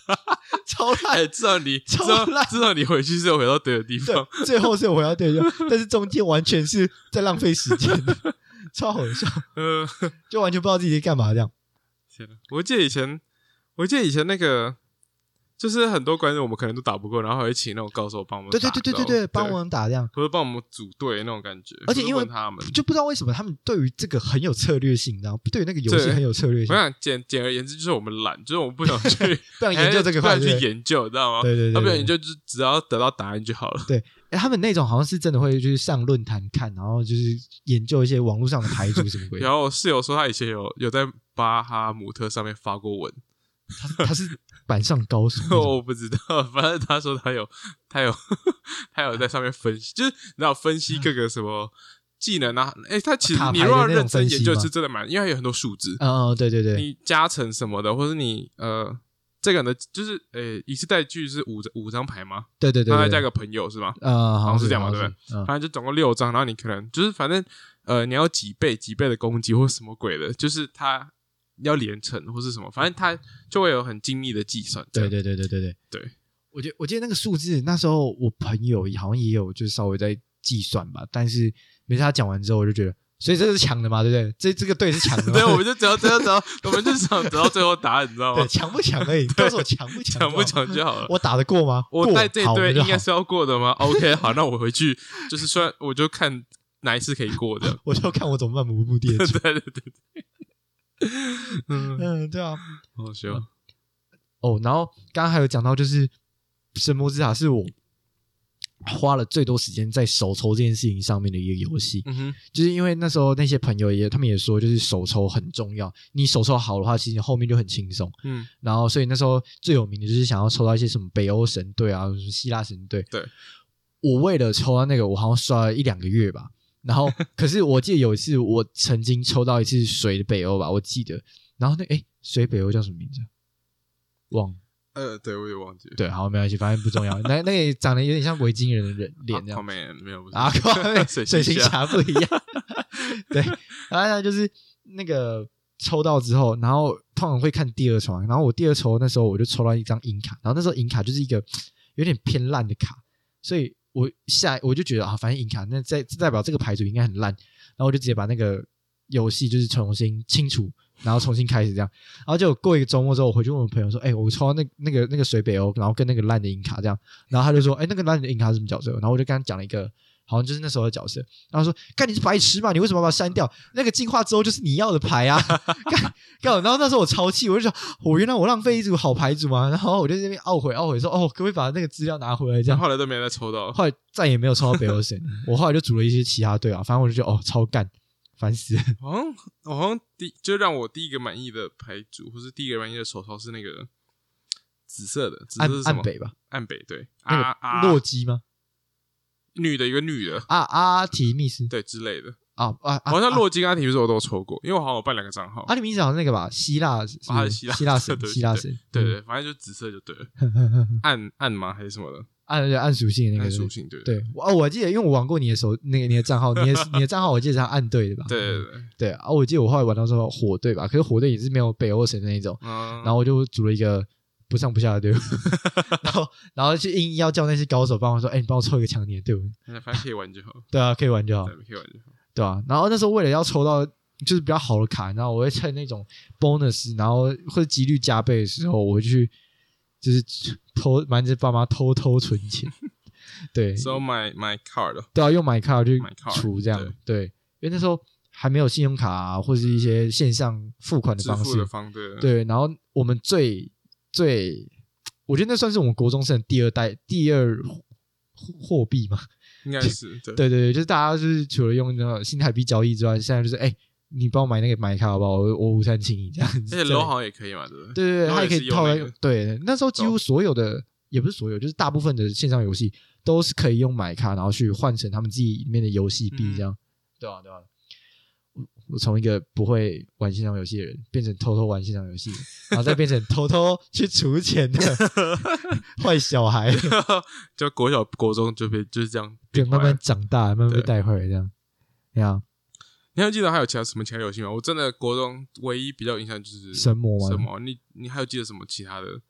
[0.66, 1.16] 超烂。
[1.16, 7.90] 哎，至少你至超少烂至少你回去是有回到对的地方。，最后是回到对的地方，但是中间完全是在浪费时间，
[8.74, 9.88] 超好笑，呃，
[10.30, 11.51] 就完全不知道自己在干嘛这样。
[12.51, 13.20] 我记得以前，
[13.76, 14.76] 我记得以前那个，
[15.59, 21.74] 就是很多观众我们可能都打不过，然后还会请那种高手帮我们对打，对对对对对对，帮我们打这样，或者帮我们组队那种感觉。
[21.86, 31.42] 而且因为他们，就不知道为什么他们对于这个很有策略性，然后对于那个游戏很有策略性我，想简简而言之，就是我们懒，就是我们不想去 不想研究这个不想去研究，知道吗？
[31.42, 33.84] 对对对对他不想研究，就是只要得到答案就好了。
[33.88, 37.22] 对哎他们那种好像是真的会就是上论坛看，然后就是
[37.66, 39.50] 研究一些网络上的牌组什么鬼 然。
[39.52, 43.12] 后我室友说他以前有有在巴哈姆特上面发过文，
[43.68, 45.42] 他他是板上高手
[45.76, 47.48] 我不知道， 反正他说他有
[47.88, 48.14] 他有
[48.92, 51.70] 他有在上面分析，就是你知道分析各个什么
[52.18, 58.96] 技能啊，哎，他其实你如果要认真研究是真的蛮，因为它有很多数字，嗯，嗯对对对，你加成什么的，或者你呃
[59.42, 62.46] 这个呢就是呃一次带剧是五张五张牌吗？
[62.58, 63.92] 对对对，对然后再加个朋友是吗？
[64.00, 65.36] 呃，好好像是是这样嘛对不对？
[65.36, 67.44] 嗯，反正就总共六张，然后你可能就是反正
[67.84, 71.12] 呃你要几倍几倍的攻击或什么鬼的，就是它
[71.62, 73.18] 要连成或是什么，反正它
[73.50, 74.86] 就会有很精密的计算。
[74.92, 76.11] 对对对对对对对，
[76.50, 81.52] 我觉得我记得那个数字，那时候我朋友好像也有就是稍微在计算吧，但是
[81.86, 84.34] 每次他讲完之后，我就觉得，所以这是强的嘛，对不对？
[84.38, 88.48] 这这个队是强的嘛， 对，我们就只要只要只要，我们就想得到最后答案，你知道吗对？
[88.48, 90.44] 强不强而已，告诉我强不强，强不？
[90.44, 91.07] 强就好了。
[91.09, 91.82] 我打得过吗？
[91.90, 94.96] 过我带这队应该是要过的吗？OK， 好，那我回去
[95.30, 96.44] 就是算，我就看
[96.82, 97.78] 哪一次可以过的。
[97.84, 99.40] 我就看我怎么漫无目的的对做。
[99.40, 99.82] 对对对，
[101.68, 102.57] 嗯，嗯，对啊。
[102.94, 103.34] 好笑。
[104.40, 106.09] 哦，然后刚刚还有讲到，就是
[106.74, 107.64] 神魔之塔是我
[108.99, 112.03] 花了最多时间在手抽这件事情上面的一个游戏。
[112.05, 115.92] 嗯哼，就是因为那时候那些朋友也，他们也说，就是手抽很重要。
[116.12, 118.11] 你手抽好的话，其实后面就很轻松。
[118.24, 123.03] 嗯，然后，所以那时候最有名的就是想要抽到一些什么北欧神队啊，什么希腊神队。
[123.11, 123.24] 对，
[124.01, 126.51] 我为了抽到那个，我好像刷了一两个月吧。
[126.87, 131.20] 然后，可是我记得有一次，我曾经抽到一次水的北欧吧，我记得。
[131.59, 133.26] 然后那哎，水北欧叫什么名字啊？
[134.30, 134.55] 忘了。
[134.95, 135.97] 呃，对我也忘记了。
[135.97, 137.18] 对，好，没关系，反正不重要。
[137.22, 139.62] 那那个长得有点像维京人的人脸这样后。
[139.62, 140.51] 面没有啊，
[141.07, 142.30] 水水行侠侠不一样。
[143.28, 143.43] 对，
[143.91, 144.51] 然后他就是
[144.84, 145.47] 那个
[145.78, 151.43] 抽到之后，然后通常会看第二抽，然后我第二抽那时候我就抽到一张银卡，然后那时候银卡就是一个
[151.97, 153.03] 有点偏烂的卡，
[153.43, 157.30] 所以我下我就觉得啊，反正银卡那在代表这个牌组应该很烂，
[157.76, 158.62] 然后我就直接把那个
[159.09, 160.70] 游戏就是重新清除。
[161.03, 161.90] 然后重新开始这样，
[162.20, 169.92] 然后就过一个周末之后，我回去问我朋友说：“哎、我抽到那那个那个水北欧，然后跟那个烂的银卡这样。”然后他就说：“哎、那个烂的银卡是什么角色？”然后我就跟他讲了一个，
[170.26, 171.20] 好像就是那时候的角色。
[171.50, 172.72] 然后说：“干你是白痴嘛？
[172.72, 173.50] 你为什么要把它删掉？
[173.74, 175.40] 那个进化之后就是你要的牌啊！
[175.90, 177.72] ”干干，然后那时候我超气，我就想，
[178.04, 179.68] 我原来我浪费一组好牌组嘛。
[179.70, 182.78] 然后我就在那边懊悔懊悔说：“哦，可不可以把那个资料拿回来？”这样。
[182.78, 183.72] 后来都没再抽到。
[183.72, 187.88] 后来再也没有抽到北欧神， 我后来就组了一些其他队啊，反正我就觉得哦，超干，
[188.38, 188.82] 烦死了。
[189.00, 189.24] 好像
[189.64, 193.86] 我好像第就让我第一个满意的牌组，或是第一个满意的手套是那个
[194.86, 195.96] 紫色的，紫色岸是什么？
[195.98, 198.40] 岸北吧，暗北对，那啊啊个洛基吗？
[199.57, 201.66] 女的一个女的，啊阿提密斯。
[201.68, 202.34] 对之类的。
[202.57, 205.62] 啊啊，啊好像洛基跟阿提密斯我都有抽过，因为我好像有办两个账号。
[205.68, 211.74] 阿提密斯好像那个吧，希腊啊希腊希腊神对对希腊神，对对，反正就紫色就对了， 嗯，暗暗吗？
[211.74, 212.24] 还是什么的？
[212.46, 213.44] 按按属性的那个。
[213.44, 218.24] 暗属性对对，我哦，我记得，因为我玩过你的手，那个你的账号，你的 你的账号，我记得是暗队的吧？
[218.28, 224.02] 对对对，对啊，我记得我后来玩到说火队吧，可是火队也是没有北欧神那一种，嗯，然后我就组了一个
[224.49, 225.16] 不上不下的队伍，
[226.03, 229.51] 然后然后就硬要叫那些高手帮我说，哎，你帮我抽一个强点的队伍，
[229.82, 231.47] 反正可以玩就好，对啊，可以玩就好。
[231.47, 232.12] 对，，可以玩就好。
[232.34, 233.84] 对啊，然后那时候为了要抽到
[234.24, 236.07] 就是比较好的卡，然后我会趁那种
[236.38, 239.30] bonus，然后或者几率加倍的时候，我会去
[240.01, 240.22] 就是
[240.74, 242.70] 偷瞒着爸妈偷偷存钱，
[243.53, 247.24] 对，So my my card，对啊用买卡去买 card，去储这样，对，
[247.61, 253.70] 因为那时候还没有信用卡啊，或是一些线上付款的方式支付的，方式，对，然后我们最
[254.16, 254.66] 最，
[255.26, 257.54] 我觉得那算是我们国中生的第二代第二
[258.34, 259.18] 货货币嘛，
[259.66, 263.74] 应该是对对对对，就是大家就是除了用那个新台币交易之外，现在就是哎，
[264.08, 265.32] 你帮我买那个买卡好不好？
[265.32, 267.94] 我我午餐请你这样子，而且对 low 好像也可以嘛，对不对？
[267.94, 272.90] 对对对也可以套在用那个对，那时候几乎所有的也不是所有，就是大部分的线上游戏
[273.22, 276.76] 都是可以用买卡，然后去换成他们自己里面的游戏币，嗯这样，
[277.20, 277.58] 对啊对啊。
[278.89, 282.30] 我我从一个不会玩线上游戏的人，变成偷偷玩线上游戏，
[282.70, 284.80] 然后再变成偷偷去储钱的
[286.03, 286.74] 坏小孩，
[287.57, 289.76] 就国小国中就被就是这样对，变坏。
[289.76, 291.51] 慢慢长大，慢慢被对带坏这样。
[292.14, 292.41] 你好
[293.14, 294.53] 你还有记得还有其他什么其他游戏吗？
[294.53, 297.59] 我真的国中唯一比较有印象就是神魔吗什么？
[297.61, 299.20] 你你还有记得什么其他的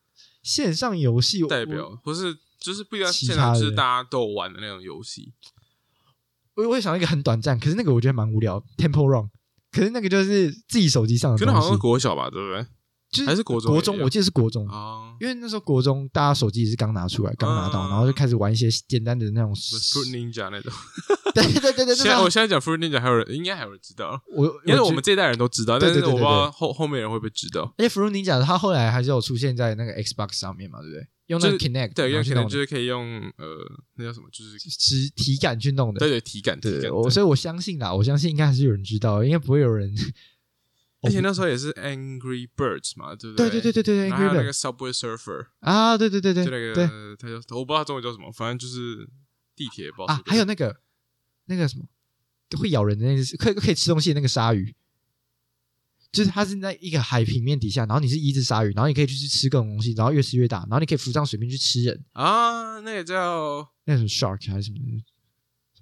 [0.43, 1.99] 线上游戏代表？
[2.03, 5.33] 不是，就是不一定要其现场，他的就是大家都有玩的那种游戏。
[6.55, 9.31] 我我也想到一个很短暂，可是那个我觉得蛮无聊，Temple Run。
[9.77, 12.67] 可是那个就是自己手机上的，可能好像是国小吧，对不对？
[13.17, 19.55] 就是还是国中国中，我记得是国中，啊因为那时候国中大家手机也是刚拿出来，刚拿到，嗯然后就开始玩一些简单的那种。
[19.55, 20.73] ，Fruit Ninja 那种。
[21.35, 27.73] 对对对对对，现在我现在讲 Fruit Ninja，还有人应该还有人知道，我因为我们这一代人都知道，但是我不知道后后面人会不会知道。
[27.79, 31.07] 而且 Fruit Ninja 它后来还是有出现在那个 Xbox 上面嘛，对不对？
[31.29, 33.47] 用那个就是 Kinect，对，因为可然后去弄的能就是可以用呃，
[33.97, 35.99] 那叫什么，就是实体感去弄的。
[35.99, 36.91] 对对体感对对。
[36.91, 39.93] 我所以我相信啦，我相信应该还是有人知道，应该不会有人。
[41.07, 43.49] 而且那时候也是 Angry Birds 嘛，对不对？
[43.49, 46.87] 对对对对对然后还有那个 Angry Subway Surfer，啊，对对对对就那个对。
[47.17, 49.09] 他叫我不知道他中文叫什么，反正就是
[49.55, 50.81] 地铁，不知道是，不是啊还有那个
[51.47, 51.85] 那个什么
[52.59, 54.75] 会咬人的那个可以可以吃东西的那个鲨鱼，
[56.13, 64.79] 就是它是在一个海平面底下，然后你是一只鲨鱼，然后你可以去吃各种东西，然后越吃越大，然后你可以浮上水面去吃人，啊，那个叫，那什么 shark 还是什么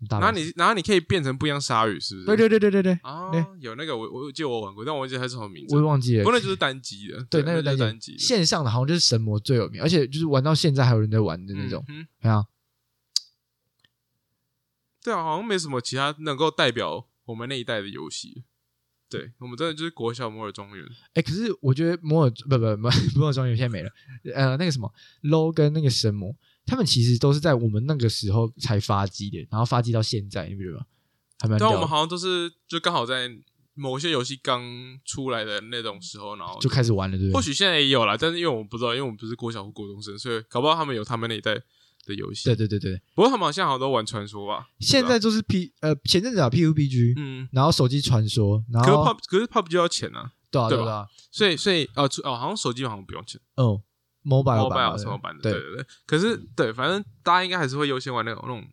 [0.06, 0.38] 大然后？
[0.38, 2.26] 你然后你可以变成不一样鲨鱼，是不是？
[2.26, 3.30] 对对对对对对，啊，
[3.60, 5.86] 有那个我我记得我玩过，但我忘记它是什么名字我也。
[5.86, 6.38] 忘记了不过。
[6.38, 11.84] 那就是单机的，对，那那个单就是单机线上的，好像就是神魔最有名，而且就是玩到现在还有人在玩的那种。
[12.20, 12.44] 对啊，
[15.02, 18.44] 对啊，好像没什么其他能够代表我们那一代的游戏。
[19.06, 22.88] 对我们真的就是国小摩尔庄园，哎，可是我觉得摩尔不不不
[23.20, 23.90] 摩尔庄园现在没了，
[24.34, 24.92] 呃，那个什么
[25.22, 26.34] low 跟那个神魔，
[26.66, 30.84] 他们其实都是在我们那个时候才发迹的，然后发迹到现在，你不觉得吗？
[31.40, 33.30] 还蛮，但我们好像都是就刚好在
[33.74, 34.62] 某些游戏刚
[35.04, 37.34] 出来的那种时候，然后就开始玩了，对不对？
[37.34, 41.54] 或许现在也有啦，但是因为我们不知道，因为我们不是国小或国中生，所以搞不好他们有他们那一代
[42.06, 42.44] 的游戏。
[42.44, 44.68] 对对对对，不过他们好像好像都玩传说吧？
[44.78, 53.40] 现在就是 P 呃前阵子啊 PUBG，嗯，然后手机传说，然可是 pub 可是 pub 就要钱啊，对啊对啊，所以所以哦哦好像手机好像不用钱。
[53.56, 53.82] 哦
[54.24, 55.86] mobile 什么版的，对对对对。
[56.06, 58.64] 可是对，反正大家应该还是会优先玩那种那种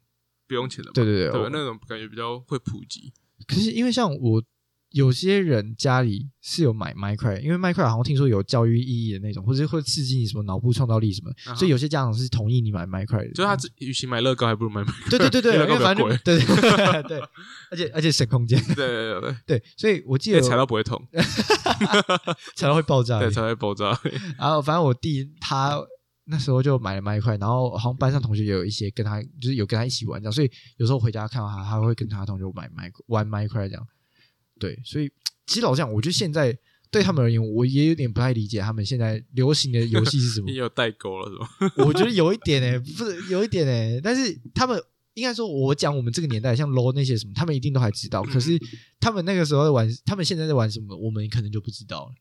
[0.47, 3.11] 不用钱的对对对，那种感觉比较会普及。
[3.47, 4.43] 可是因为像我
[4.91, 13.29] 有些人家里是有买 Minecraft，因为 Minecraft 好像听说有教育意义的那种，或者会刺激你什么脑部创造力什么，啊所以有些家长是同意你买 Minecraft 的。
[13.29, 14.93] 就是他自与其买乐高，还不如买买。
[15.09, 17.21] 对对对对，因为反正对对对，
[17.69, 21.01] 而且而且省空间，对对对对，对，所以我记得踩到不会痛，
[22.55, 23.97] 踩到会爆炸而对，踩到会爆炸。
[24.37, 25.81] 然后反正我弟他
[26.25, 33.87] 那时候就买了 Minecraft，然后好像班上同学也有一些跟他就是有跟他一起玩这样，所以有时候回家看到他，他会跟他同学买 Mi 玩 Minecraft 这样。
[34.61, 35.11] 对，所以
[35.47, 36.55] 其实老实讲，我觉得现在
[36.91, 40.55] 对他们而言，我也有点不太理解他们现在流行的游戏是什么你。
[40.55, 41.37] 有代沟了是
[41.67, 41.85] 吧？
[41.85, 44.79] 我觉得有一点呢、不是有一点呢、但是他们
[45.15, 48.21] 应该说，我讲我们这个年代，像 LO 那些什么，他们一定都还知道。
[48.23, 48.57] 可是
[48.99, 52.13] 他们那个时候在玩，他们现在在玩什么，我们可能就不知道了。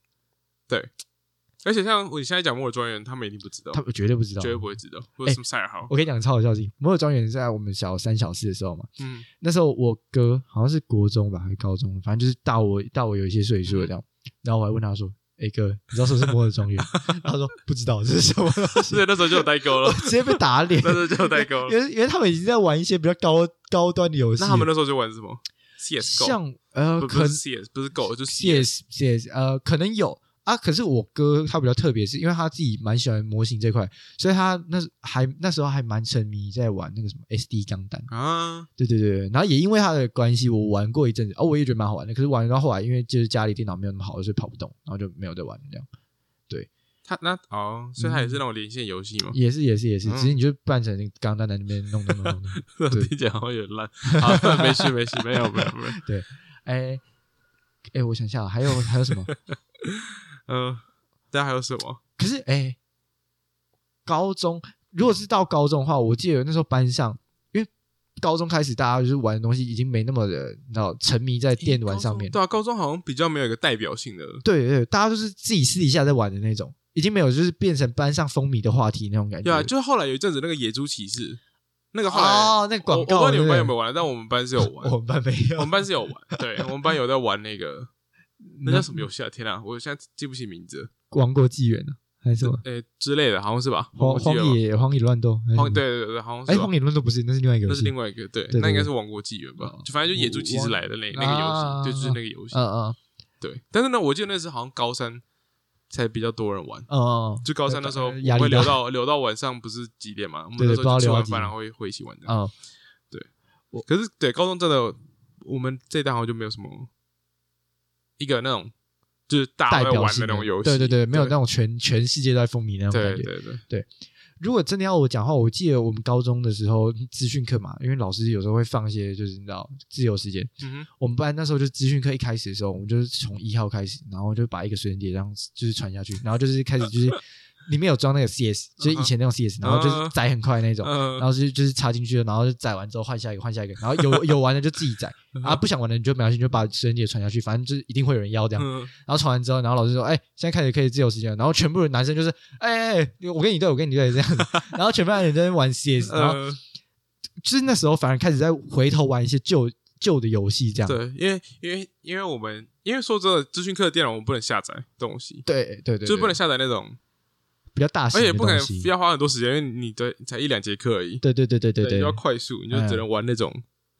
[1.64, 5.86] 而且像我现在讲摩尔庄园，他们一定不知道，他们绝对不知道，绝对不会知道，或者什么赛尔号。
[5.90, 14.02] 我跟你讲超好笑的事情，摩尔庄园在我们小三小四的时候嘛，嗯，那时候我哥好像是国中吧，还是高中，反正就是大我大我有一些岁数的这样。
[14.42, 16.76] 然后我还问他说：“哎、哥，你知道什么是摩尔庄园？”
[17.24, 18.96] 他说：“不知道这是什么东西。
[18.96, 21.70] 是那时候就有代沟了，直接被打脸， 那时候就有代沟了。
[21.74, 25.38] 因为因为他们已经在玩一些比较高高端的游戏，那他们那时候就玩什么
[25.80, 28.30] ？CSGO，像呃，不是 CS，不是 Go，就是。
[28.30, 30.57] CS CS 呃，可能有啊。
[30.57, 33.88] 可是我哥他比较特别，是因为他自己蛮喜欢模型这块，
[34.18, 38.03] 所以他那还那时候还蛮沉迷在玩那个什么 SD 钢弹。
[38.09, 42.14] 啊，对对对，然后也因为他的关系，我玩过一阵子，哦，我也觉得蛮好玩的。
[42.14, 45.64] 可是玩到后来，因为就是家里电脑没有那么好，所以跑不动，然后就没有再玩了。
[45.70, 45.86] 这样
[46.49, 46.68] 对
[47.05, 52.43] 他那哦，所以他也是那种连线游戏嘛，也是也是也是，嗯只是你就扮成钢弹在那边弄弄弄弄
[52.78, 52.91] 弄。
[52.91, 53.91] 对听起来好像有点烂。
[54.22, 55.93] 好，没事没事，没有没有没有。
[56.07, 56.22] 对
[56.64, 57.01] 哎
[57.95, 59.24] 哎，我想一下，还有还有什么？
[60.51, 60.76] 嗯，
[61.30, 62.01] 大家还有什么？
[62.18, 62.76] 可是哎，
[64.05, 67.16] 高中如果是到高中的话，我记得那时候班上，
[67.53, 67.68] 因为
[68.20, 72.30] 高中开始大家就是玩的东西已经没那么的，你知道沉迷在电玩上面。
[72.30, 74.24] 对啊，高中好像比较没有一个代表性的。
[74.42, 79.44] 对对，大家都是自己私底下在玩的那种，已经没有就是变成班上风靡的话题那种感觉。
[79.44, 81.38] 对啊，就是后来有一阵子那个野猪骑士，
[81.92, 83.72] 那个后来哦，那广告，我不知道你们班有没？
[83.72, 84.90] 有玩，但我们班是有玩。
[84.90, 87.86] 我们班没有，我们班是有玩，对我们班有在玩那个
[88.62, 89.30] 那叫什么游戏啊？
[89.30, 91.93] 天啊，我现在记不起名字，王国纪元呢？
[92.22, 92.59] 还是什么？
[92.64, 93.91] 诶之类的，好像是吧？
[93.95, 95.41] 荒野荒野乱斗？
[95.57, 99.80] 荒对对对，好像哎，是荒野乱斗不是，那是另外一个，那是另外一个，对，对对那应该是王国纪元吧哦？
[99.84, 102.95] 就反正就野猪骑士来的那那个游啊戏，对，就是那个游戏，嗯嗯
[103.41, 103.62] 对。
[103.70, 105.22] 但是呢，我记得那时好像高三
[105.88, 110.45] 才比较多人玩，嗯嗯，就高三那时候会留到留到晚上，不是几点嘛？
[110.45, 112.26] 我们对对那时候吃完饭然后会会一起玩的。
[112.28, 112.47] 嗯，
[113.86, 114.95] 可是对高中真的，
[115.47, 116.68] 我们这一代好像就没有什么
[118.20, 118.70] 一个那种
[119.26, 123.40] 就是大代表性的的那种游戏，对对对，没有那种全全世界都在风靡那种感对觉。
[123.40, 123.58] 对。
[123.68, 123.86] 对，
[124.38, 137.10] 如果真的要我讲话，我记得我们高中的时候资讯课嘛，因为老师有时候会放一些就是你知道自由时间，嗯哼，我们班那时候就资讯课一开始的时候，我们就是从一号开始，然后就把一个水晶碟这样就是传下去，然后就是开始就是
[137.70, 145.12] 里面有装那个 CS，就是以前那种 CS，然后就是载很快那种，然嗯，后就就是插进去，然后就载完之后换下一个， 换下一个，然后有有玩的就自己载，
[145.44, 148.64] 啊不想玩的你就没关系，你就把水晶碟传下去，反正就是一定会有人要这样。
[148.64, 154.36] 嗯然后传完之后，然后老师说：“哎，现在开始可以自由时间了。”然后全部的男生就是：“哎哎哎，我跟你对，我跟你对，这样子。
[154.72, 156.50] ”然后全部的人在那玩 CS，然后呃，
[157.42, 160.88] 就是那时候反而开始在回头玩一些旧旧的游戏，这样。
[160.88, 166.96] 对，因为因为因为我们因为说真的，资讯课的电脑我们不能下载东西，对对对，就是不能下载那种，
[167.81, 171.99] 比较大型的而且不可能要花很多时间，因为你的才一两节课而已，对对对对对对。
[171.99, 173.51] 就要快速，你就只能玩那种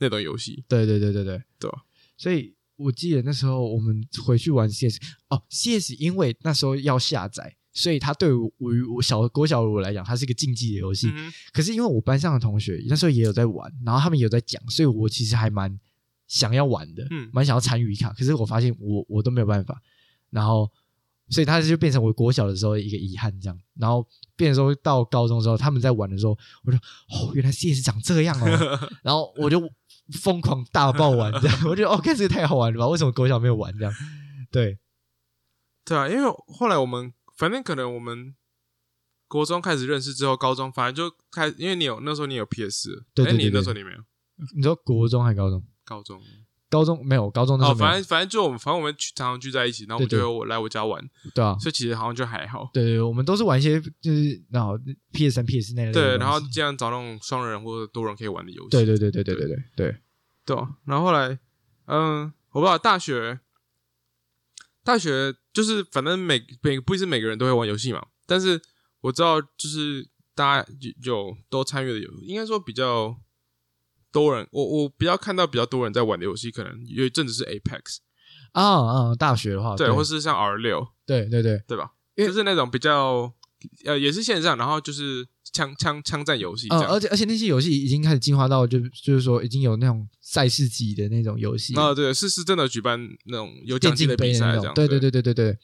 [0.01, 1.43] 那种游戏，对对对对对。
[1.59, 1.78] 对吧？
[2.18, 11.11] 所以我记得那时候我们回去玩 CS 哦，CS 因为那时候要下载，所以它对我于我小国小的我来讲，它是一个竞技的游戏。
[11.14, 15.81] 嗯可是因为我班上的同学那时候也有在玩，然后他们也有在讲，所以我其实还蛮
[16.26, 17.31] 想要玩的，嗯。
[17.33, 18.11] 蛮想要参与一下。
[18.12, 19.81] 可是我发现我我都没有办法，
[20.28, 20.70] 然后
[21.31, 23.59] 所以他就变成我国小的时候一个遗憾这样。
[23.78, 24.07] 然后
[24.37, 29.61] 变成说到高中之后，他们在玩的时候，我就哦，原来 CS 长这样哦， 然后我就
[30.20, 32.89] 疯狂大爆玩 这样，我觉得哦，看这个太好玩了吧？
[32.89, 33.95] 为什么国小没有玩这样？
[34.51, 34.78] 对，
[35.85, 38.35] 对啊，因为后来我们反正可能我们
[39.28, 43.99] 国中开始认识之后，高中反正就开，因为你有那时候你有 PS，哎，你那时候你没有，
[44.57, 45.62] 你说国中还是高中？
[45.85, 46.20] 高中
[46.70, 47.90] 高中没有，高中那时哦，候没有。
[47.90, 51.02] 反正反正就我们反正我们聚常常聚在一起，然后我就有我来我家玩，
[51.34, 52.70] 对啊，所以其实好像就还好。
[52.72, 54.78] 对我们都是玩一些就是然后
[55.12, 58.68] PS 三、PS 那类的对，然后这样找那种双人或者多人可以玩的游戏。
[58.70, 59.64] 对对对对对对对。
[59.76, 59.96] 对，
[60.46, 61.38] 对啊然后后来，
[61.86, 63.40] 嗯，我不知道大学，
[64.84, 68.60] 大学就是反正每每不是每个人都会玩游戏嘛，但是
[69.00, 70.68] 我知道就是大家
[71.02, 73.16] 有有都参与的游，应该说比较
[74.12, 77.98] 多人，我我比较看到比较多人在玩的游戏，可能有一阵子是 Apex，
[78.52, 81.92] 啊啊，大学的话，对，或是像 R 六，对对对，对吧？
[82.16, 83.32] 因为就是那种比较
[83.84, 86.90] 呃也是线上，然后就是枪枪枪战游戏这嗯，样。
[86.90, 94.74] 而且而且那些游戏已经开始进化到就就是说已经有那种赛事级的那种游戏，啊，对，是是真的举办那种有奖电竞金的比赛这样。
[94.74, 95.58] 对对对对对对。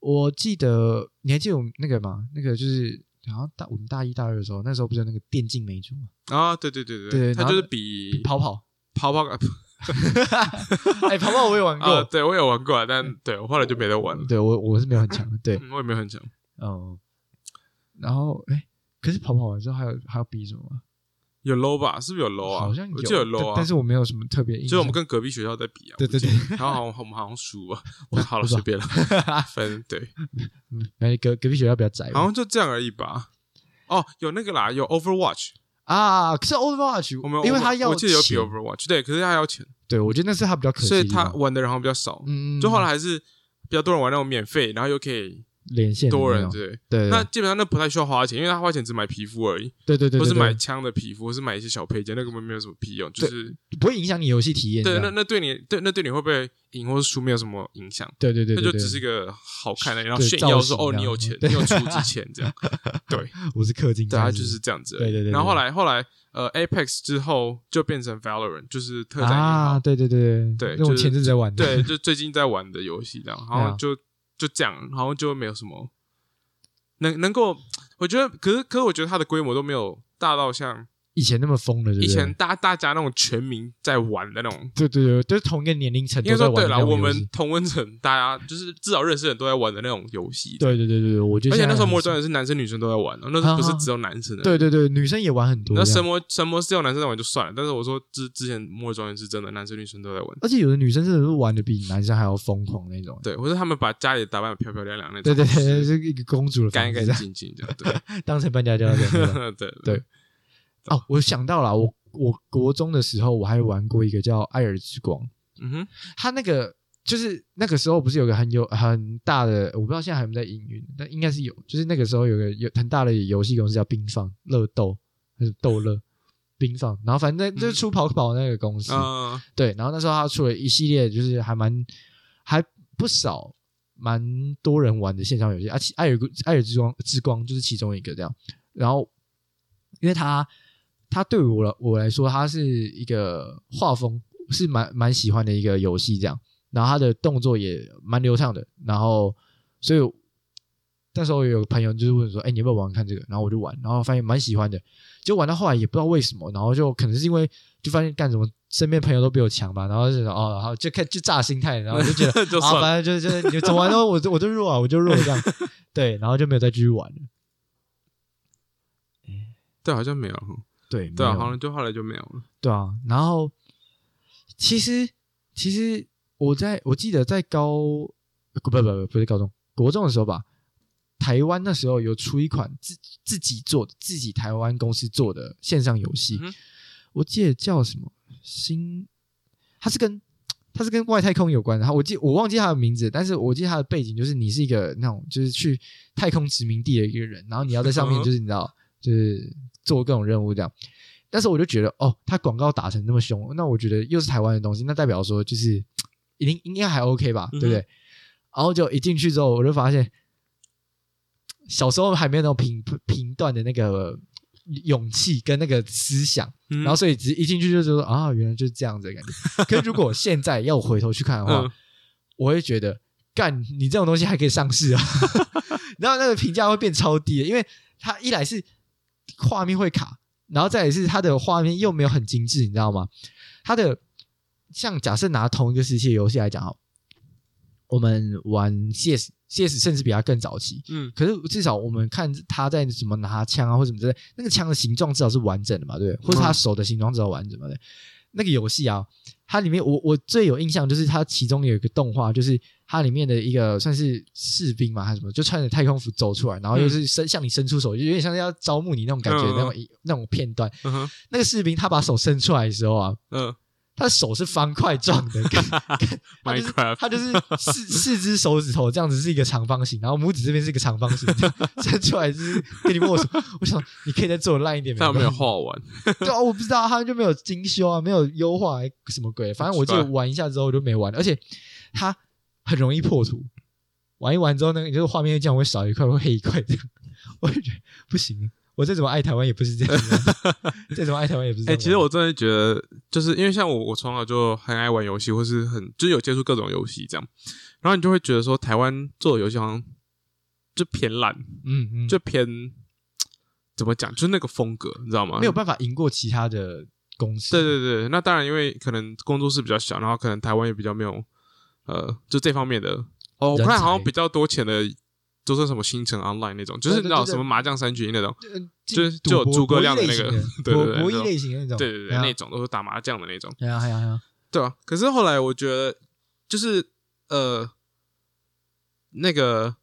[0.00, 2.24] 我记得你还记得我们那个吗？
[2.34, 3.02] 那个就是
[3.32, 6.08] 好像大我们大一大二的时候，那时候不是有那个电竞美珠吗？
[6.36, 8.64] 啊，对对对对然后它就是比跑跑，
[8.94, 9.24] 跑跑
[11.10, 16.20] 哎，跑跑我也玩啊，过，对我有玩过啊，但对我后来就没得玩了，对我我是没有很强的，对，嗯我也没有很强。
[16.58, 16.98] 嗯，
[18.00, 18.66] 然后哎，
[19.00, 20.82] 可是跑跑完之后还有还有比什么吗？
[21.44, 22.00] 有 low 吧？
[22.00, 22.60] 是不是有 low 啊？
[22.60, 24.70] 好像我记得有 low 啊，但但是我没有什么特别印象。
[24.70, 25.94] 就是我们跟隔壁学校在比啊。
[25.96, 27.80] 对对对好像我们好像输啊。
[28.10, 28.84] 我好了，随便了，
[29.54, 29.98] 分对，
[30.72, 33.28] 嗯，哎，隔隔壁学校比较窄，好像就这样而已吧。
[33.86, 35.50] 哦，有那个啦，有 Overwatch，
[35.84, 42.24] 啊，可是 Overwatch，我们因为他要我记得有比 Overwatch，对，可是他要钱，对我觉得那是他比较可惜所以他玩的人好像比较少。
[42.26, 43.18] 嗯，就后来还是
[43.68, 46.78] 比较多人玩那种免费，然后又可以连线多人对。
[46.88, 53.10] 对，那基本上那不太需要花钱，因为他花钱只买皮肤而已，对对对，对对或是买枪的皮肤，或是买一些小配件，那根本没有什么屁用。
[53.12, 62.52] 就是不会影响你游戏体验对，那那对你对那对你会不会赢或是输没有什么影响，对对对，那就只是一个好看的，然后炫耀说哦你有钱，你有出 资钱这样。
[63.08, 63.18] 对，
[63.56, 64.98] 我是氪金对，他，就是这样子。
[64.98, 69.94] 对对对对然后后来后来呃 Apex 之后就变成 Valorant，就是特战啊，对。
[69.94, 73.96] 对对对对那我就是前阵子在玩的，对，就最近在玩的游戏这样，然 啊后就
[74.46, 75.90] 就这样，然后就没有什么。
[76.98, 77.56] 能能够，
[77.98, 84.70] 我觉得，可是可是我觉得它的规模都没有大到像以前那么疯的，对不对以前大大家那种全民在玩的那种。
[84.74, 90.56] 对对对，就是同一个年龄层应该都在玩对了，我们同温层大家就是至少认识的人都在玩的那种游戏。
[90.58, 94.42] 对对对对对，我觉得而且那时候魔兽专员是男生女生都在玩，那时候不是只有男生的。
[94.42, 95.76] 对对对，女生也玩很多。
[95.76, 103.18] 那神魔神魔是只有男生在玩就算了，但是我说之之前魔尔庄园是真的男生女生都在玩，而且有的女生真的是玩的比男生还要疯狂那种。
[103.22, 107.94] 对，或者他们把家里打扮的漂漂亮亮那种，对对对，是一个公主的干干净净的，对
[108.26, 109.54] 当成搬家家这样。
[109.56, 110.02] 对对
[110.86, 115.20] 哦，我想到了，我我国中的时候我还玩过一个叫《艾尔之光》，
[115.60, 116.74] 嗯哼，它那个
[117.04, 121.54] 就是那个时候不是有个很有很大的，我不知道现在还有没有在营运，但应该是有。
[121.66, 124.96] 就是那个时候有个有很大的游戏公司叫冰放乐豆
[125.38, 126.00] 还是逗乐
[126.56, 131.84] 冰放，然后反正就是出跑跑那个公司，嗯对，然后那时候他出了一系列，就是还蛮
[132.44, 132.62] 还
[132.96, 133.54] 不少
[133.96, 134.22] 蛮
[134.62, 138.34] 多人玩的线上游戏，而且艾尔艾尔之光之光就是其中一个这样。
[138.72, 139.10] 然后
[140.00, 140.46] 因为他
[141.14, 146.36] 他对我来我来说，它是一个画风是蛮蛮喜欢的一个游戏这样，
[146.72, 149.32] 然后它的动作也蛮流畅的，然后
[149.80, 150.00] 所以
[151.14, 153.24] 那时候有个朋友就是问说，哎，你要不要玩玩看这个？
[153.28, 154.76] 然后我就玩，然后发现蛮喜欢的，
[155.22, 157.48] 就玩到后来也不知道为什么，然后就可能是因为
[157.80, 165.40] 就发现干什么，身边朋友都比我强吧，然后就哦，然后就看就炸心态，然后就觉得 就啊，算了，反正就是你怎么玩都我就我就弱啊，我就弱这样，
[165.94, 167.16] 对，然后就没有再继续玩了。
[169.84, 170.34] 对，好像没有，
[170.98, 172.42] 对，对好像就后来就没有了。
[172.60, 173.50] 对啊，然后
[174.56, 175.08] 其实
[175.54, 177.78] 其实我在我记得在高
[178.52, 180.44] 不不不不是高中国中的时候吧，
[181.18, 186.52] 台湾那时候有出一款自自己做自己台湾公司做的线上游戏，嗯
[187.14, 189.06] 我记得叫什么新，
[189.78, 190.20] 它是跟
[190.72, 195.80] 它是跟外太空有关的，然后我记我忘记它的名字，但是我记得它的背景就是你是一个那种就是去
[196.16, 198.68] 太空殖民地的一个人，然后你要在上面就是你知道
[199.04, 200.72] 就是做各种任务这样。
[201.28, 205.84] 但是我就觉得，哦，它广告打成那么凶，那我觉得又是台湾的东西，那代表说就是
[206.38, 207.84] 一定应该还 OK 吧，对不对？
[208.56, 210.10] 然后就一进去之后，我就发现
[211.68, 214.16] 小时候还没有那种评评断的那个
[214.84, 219.64] 勇气跟那个思想，嗯然后所以只一进去就觉得啊，原来就是这样子的感觉。
[219.64, 221.70] 可是如果现在要我回头去看的话，嗯
[222.36, 223.00] 我会觉得，
[223.34, 225.02] 干你这种东西还可以上市啊，
[225.98, 227.66] 然后那个评价会变超低的，因为
[227.98, 228.64] 它一来是
[229.38, 230.18] 画面会卡，
[230.48, 233.08] 然后再也是它的画面又没有很精致，你知道吗？
[233.64, 233.98] 它的
[234.72, 236.74] 像假设拿同一个时期的游戏来讲哈，
[237.88, 239.30] 我们玩 CS。
[239.46, 246.26] CS 甚至比它更早期，嗯可是至少我们看他在怎么拿枪啊或什么之类，那个枪的形状至少是完整的嘛，对不对？
[246.26, 247.78] 或者他手的形状至少完整嘛，对。
[248.32, 249.06] 那个游戏啊，
[249.46, 260.70] 它里面我我最有印象就是它其中有一个动画，就是它里面的一个算是士兵嘛还是什么，就穿着太空服走出来，然后又是伸、向你伸出手，就有点像是要招募你那种感觉，那种那种片段。
[260.84, 263.54] 嗯那个士兵他把手伸出来的时候啊，嗯。
[263.96, 265.40] 他的手是方块状的，
[266.42, 271.32] 他就是他就是四四只手指头这样子是一个长方形，然后拇指这边是一个长方形，
[271.80, 273.24] 伸出来就是跟你握手。
[273.60, 275.82] 我想你可以再做得烂一点，但没有画完，
[276.18, 281.38] 对啊，我不知道他就没有精修啊，没有优化还什么鬼，反正我就玩一下之后就没玩，而且
[281.92, 282.12] 它
[282.64, 283.44] 很容易破图，
[284.18, 286.84] 玩一玩之后呢，你就是画面这样会少一块会黑一块这样，
[287.40, 287.76] 我就觉得
[288.08, 290.32] 不行，我再怎么爱台湾也不是这样子，
[290.96, 291.80] 再怎么爱台湾也不是这哎、样。
[291.80, 297.28] 其实我真的觉得，就是因为像我，我从小就很爱玩游戏，或是很就是有接触各种游戏这样，
[297.80, 299.82] 然后你就会觉得说，台湾做的游戏好像
[300.74, 301.34] 就偏烂，
[301.64, 302.46] 嗯嗯，就偏
[303.76, 305.38] 怎么讲，就是那个风格，你知道吗？
[305.38, 306.86] 没有办法赢过其他的
[307.16, 307.50] 公司。
[307.52, 311.24] 对对对，那当然，因为可能工作室比较小，然后可能台湾也比较没有，
[311.86, 313.04] 呃，就这方面的。
[313.38, 314.82] 哦，我人看好像比较多钱的，
[315.44, 320.30] 都是什么星辰 Online 那种，就是你知道什么麻将三局那种，呃，就是就有诸葛亮的那个
[320.64, 323.52] 博弈类型的对对对博博弈类型那种，对对对，啊那种都是打麻将的那种。
[323.58, 324.20] 对啊对啊对啊，
[324.50, 325.96] 对啊，可是后来我觉得，
[326.48, 326.90] 就是
[327.28, 327.70] 呃，
[329.10, 329.76] 那个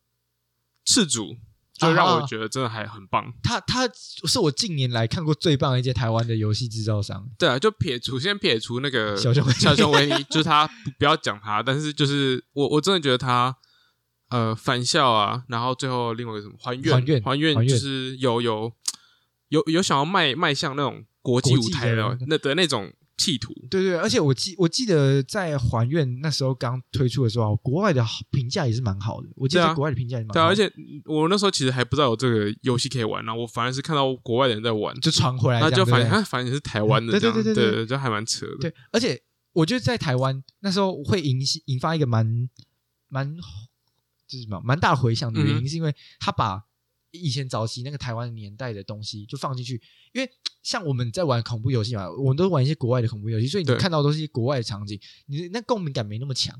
[0.85, 1.37] 赤足，
[1.81, 3.33] 就让我觉得真的还很棒。
[3.43, 3.89] 他他
[4.27, 13.55] 是我近年来看过最棒的一届台湾的游戏制造商，对啊，就撇除先撇除那个小熊小熊维尼， 就是他不不要讲他，但是就是我我真的觉得他
[14.29, 18.71] 呃返校啊，然后最后另外一个什么还愿还愿还愿就是有有
[19.49, 23.53] 有有想要迈迈向那种国际舞台的的那的那种企图。
[23.69, 30.73] 对对，而且我记我记得在还愿那时候刚推出的时候，国外的评价也是蛮好的，我记得国外的评价也蛮好的，对啊，而且
[31.05, 38.57] 我那时候其实还不知道有这个游戏可以玩，然后我反而是看到国外的人在玩，就传回来就反正反正是台湾的对对对对对就还蛮扯的。
[38.61, 39.21] 对，而且
[39.53, 42.49] 我觉得在台湾那时候会引起引发一个蛮
[43.07, 43.35] 蛮
[44.27, 44.61] 就是什么？
[44.63, 46.63] 蛮大回响的原嗯因，是因为他把
[47.11, 49.81] 以前早期那个台湾年代的东西就放进去，
[50.13, 50.31] 因为
[50.63, 56.57] 像我们在玩恐怖游戏嘛，我们都玩一些国外的恐怖游戏，所以你看到都是一些国外的场景，你那共鸣感没那么强。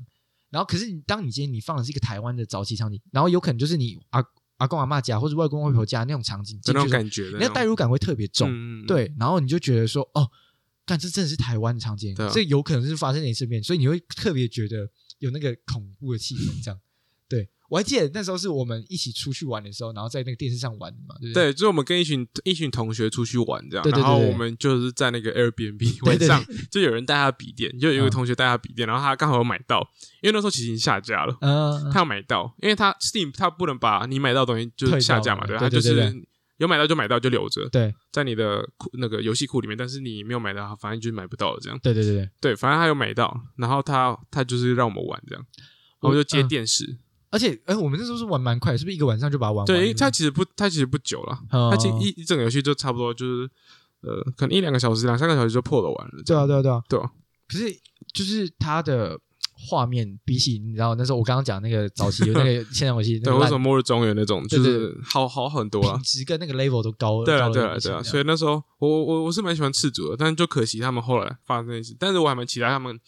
[0.50, 4.22] 然后，可是你当你今天你放的是一个台湾的早期场景，然后有可能就是你阿
[4.58, 8.48] 阿公阿妈家或者外公外婆家那种场景，那种感觉的那代入感会特别重。
[8.50, 10.30] 嗯，对，然后你就觉得说，哦，
[10.84, 14.86] 干这真的是台湾的场景，这有可能是发生在你身边，所以你会特别觉得
[15.20, 16.62] 有那个恐怖的气氛。
[16.62, 16.78] 这样，
[17.28, 21.44] 对我还记得那时候是我们一起出去玩的时候，然后在那个电视上玩嘛，对不对？
[21.44, 29.80] 对，就是我们跟一群一群同学出去玩这样，对对对对然后我们就是在那个 Airbnb 晚上，就有人带他的笔电，就有一个嗯同学带他的笔电，然后他刚好有买到，
[30.20, 36.14] 因为那时候其实已经下架了，嗯，他要买到，因为他 Steam 他不能把你买到的东西就是下架嘛，对，他就是
[36.58, 41.78] 有买到就买到就留着对在你的库那个游戏库里面，但是你没有买到，反正就是买不到了这样。
[41.82, 45.42] 对对对对，对，反正他有买到，然后他他就是让我们玩这样，
[46.02, 46.98] 然后我就接电视。
[47.32, 49.66] 而且，哎，我们那时候是玩蛮快，是不是一个晚上就把它玩完？
[49.66, 53.50] 对，它其实不，它其实不久了，哦它其实一一整个游戏就差不多就是
[54.02, 56.22] 呃，可能一两个小时、两三个小时就破了完了。
[56.26, 56.82] 对啊，对啊，对啊。
[56.88, 57.10] 对啊，
[57.48, 57.72] 可是
[58.12, 59.18] 就是它的
[59.54, 66.02] 画面比起你知道那时候我刚刚讲那个早期的那个 现代游戏，那对，个烂或者末日中原那种，就是好好很多啊品。
[66.02, 67.24] 质跟那个 level 都高。
[67.24, 72.98] 对啊，对啊，对啊，所以那时候我我我是蛮喜欢赤足的，但是就可惜他们后来发生这件事，但是我还蛮期待他们，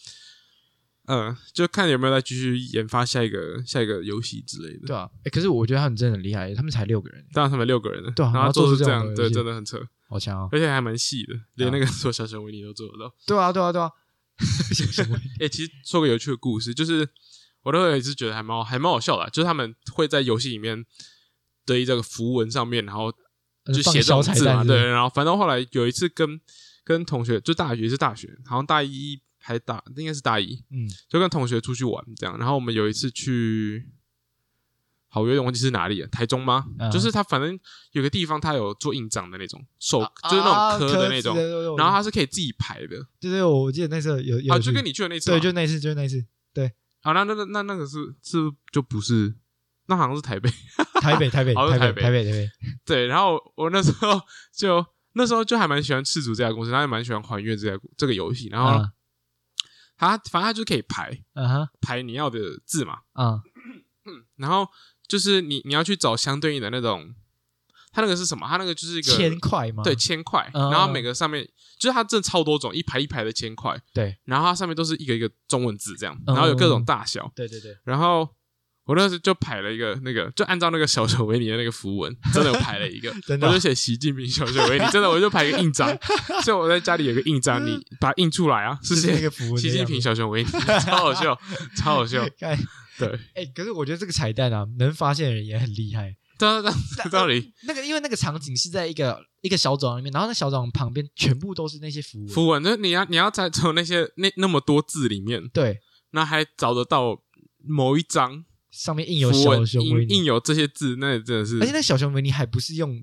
[1.07, 4.87] 呃，就看有没有再继续研发下一个下一个游戏之类的。
[4.87, 9.79] 对啊，哎，可是我觉得他们真的很厉害，他们才六个人，当然他们六个人了，对啊然后做出这样，对，真的很扯，
[10.09, 10.49] 好强哦。
[10.51, 13.13] 而且还蛮细的，连那个 做小熊维尼都做得到。
[13.25, 13.89] 对啊，对啊，对啊。
[14.73, 17.07] 小熊哎、 其实说个有趣的故事，就是
[17.63, 20.85] 我都有一次觉得还蛮好还蛮好笑的啊、就是他们会在游戏里面
[21.65, 23.11] 对于这个符文上面，然后
[23.67, 26.41] 就写这种字嘛，对，然后反正后来有一次跟
[26.83, 33.91] 跟同学，就大学是大学，好像大一还大，应该是大一，嗯就跟同学出去玩这样，然后我们有一次去。
[35.07, 36.65] 好，我有点忘记是哪里了，台中吗？
[36.77, 37.57] 嗯就是他反正
[37.93, 42.87] 有个地方，他有做印章的那种手，啊就是那种啊刻的那种，对对对然后它是可以自己排的。
[43.21, 46.25] 对对，我记得那时候有有啊，就跟你去的那次，对，就那一次，就那一次，
[47.01, 48.39] 好，那那那那那个是是
[48.73, 49.33] 就不是，
[49.85, 50.49] 那好像是台北。
[50.99, 52.49] 台北 台北台北北台北台北，
[52.83, 54.19] 对，然后我那时候
[54.51, 58.83] 就那时候就还蛮喜欢赤足这家公司，他也蛮喜欢还愿这家这个游戏，然后
[59.97, 61.67] 啊他反正他就可以排嗯哼。
[61.81, 63.41] 排你要的字嘛，啊
[64.37, 64.67] 然后
[65.07, 67.13] 就是你你要去找相对应的那种，
[67.91, 68.47] 它那个是什么？
[68.47, 69.83] 它那个就是一个千块吗？
[69.83, 70.69] 对千块，嗯。
[70.71, 71.47] 然后每个上面
[71.79, 74.17] 就是它真的超多种，一排一排的千块，对。
[74.25, 78.29] 然后它上面都是一个一个中文字这样，嗯然后有各种大小，对对对，然后
[78.85, 85.89] 我那时候就排了一个那个，就按照那个小熊维尼的那个符文，真的有排了一个， 真的哦我就写习近平小熊维尼，真的我就排一个印章，
[86.45, 89.99] 所以我在家里有个印章，你把它印出来啊，是就是那写个符习近平。
[89.99, 90.49] 小熊维尼，
[90.85, 91.35] 超好笑，
[91.75, 92.55] 超好笑， 看，
[92.99, 96.15] 对，哎，可是我觉得这个彩蛋啊，能发现的人也很厉害。
[96.37, 96.71] 到到
[97.09, 102.27] 到底那个因为那个场景是在一个一个小走廊里面，然后那小走廊旁边全部都是那些符文。
[102.27, 105.79] 符文，就是你要你要在从那些那那么多字里面，对，
[106.11, 107.17] 那还找得到
[107.65, 108.43] 某一张
[108.75, 110.13] 上面印有小熊维尼。
[110.13, 113.01] 印印，有这些字，那真的是而且那小熊维尼还不是用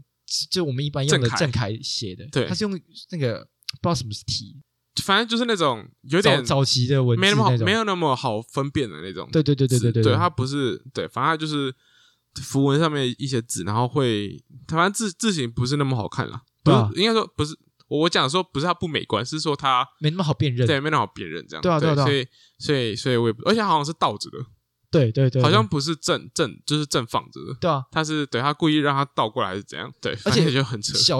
[0.50, 1.38] 就我们一般用的正楷。
[1.38, 2.46] 正楷写的，对。
[2.46, 3.38] 他是用那个
[3.80, 4.60] 不知道什么是体，
[5.02, 7.56] 反正就是那种有点早早期的文字没那么。
[7.64, 9.28] 没有那么好分辨的那种。
[9.32, 11.74] 对对对对对对对，它不是对，反正它就是
[12.42, 16.90] 符文上面一些字，然后会，它反正字字形不是那么好看了，不是、啊。
[16.94, 17.54] 应该说不是，
[17.88, 20.66] 我我讲说不是它不美观，是说它没那么好辨认。
[20.66, 21.62] 对没那么好辨认这样。
[21.62, 22.06] 对啊对啊对啊。
[22.06, 22.26] 所以
[22.58, 24.38] 所以所以我也不，而且好像是倒着的，
[24.92, 29.90] 对对对，好像不是正正就是正放着的，对啊，他是对他故意让他倒过来还是怎样？
[30.00, 31.18] 对，而且反正就很扯，小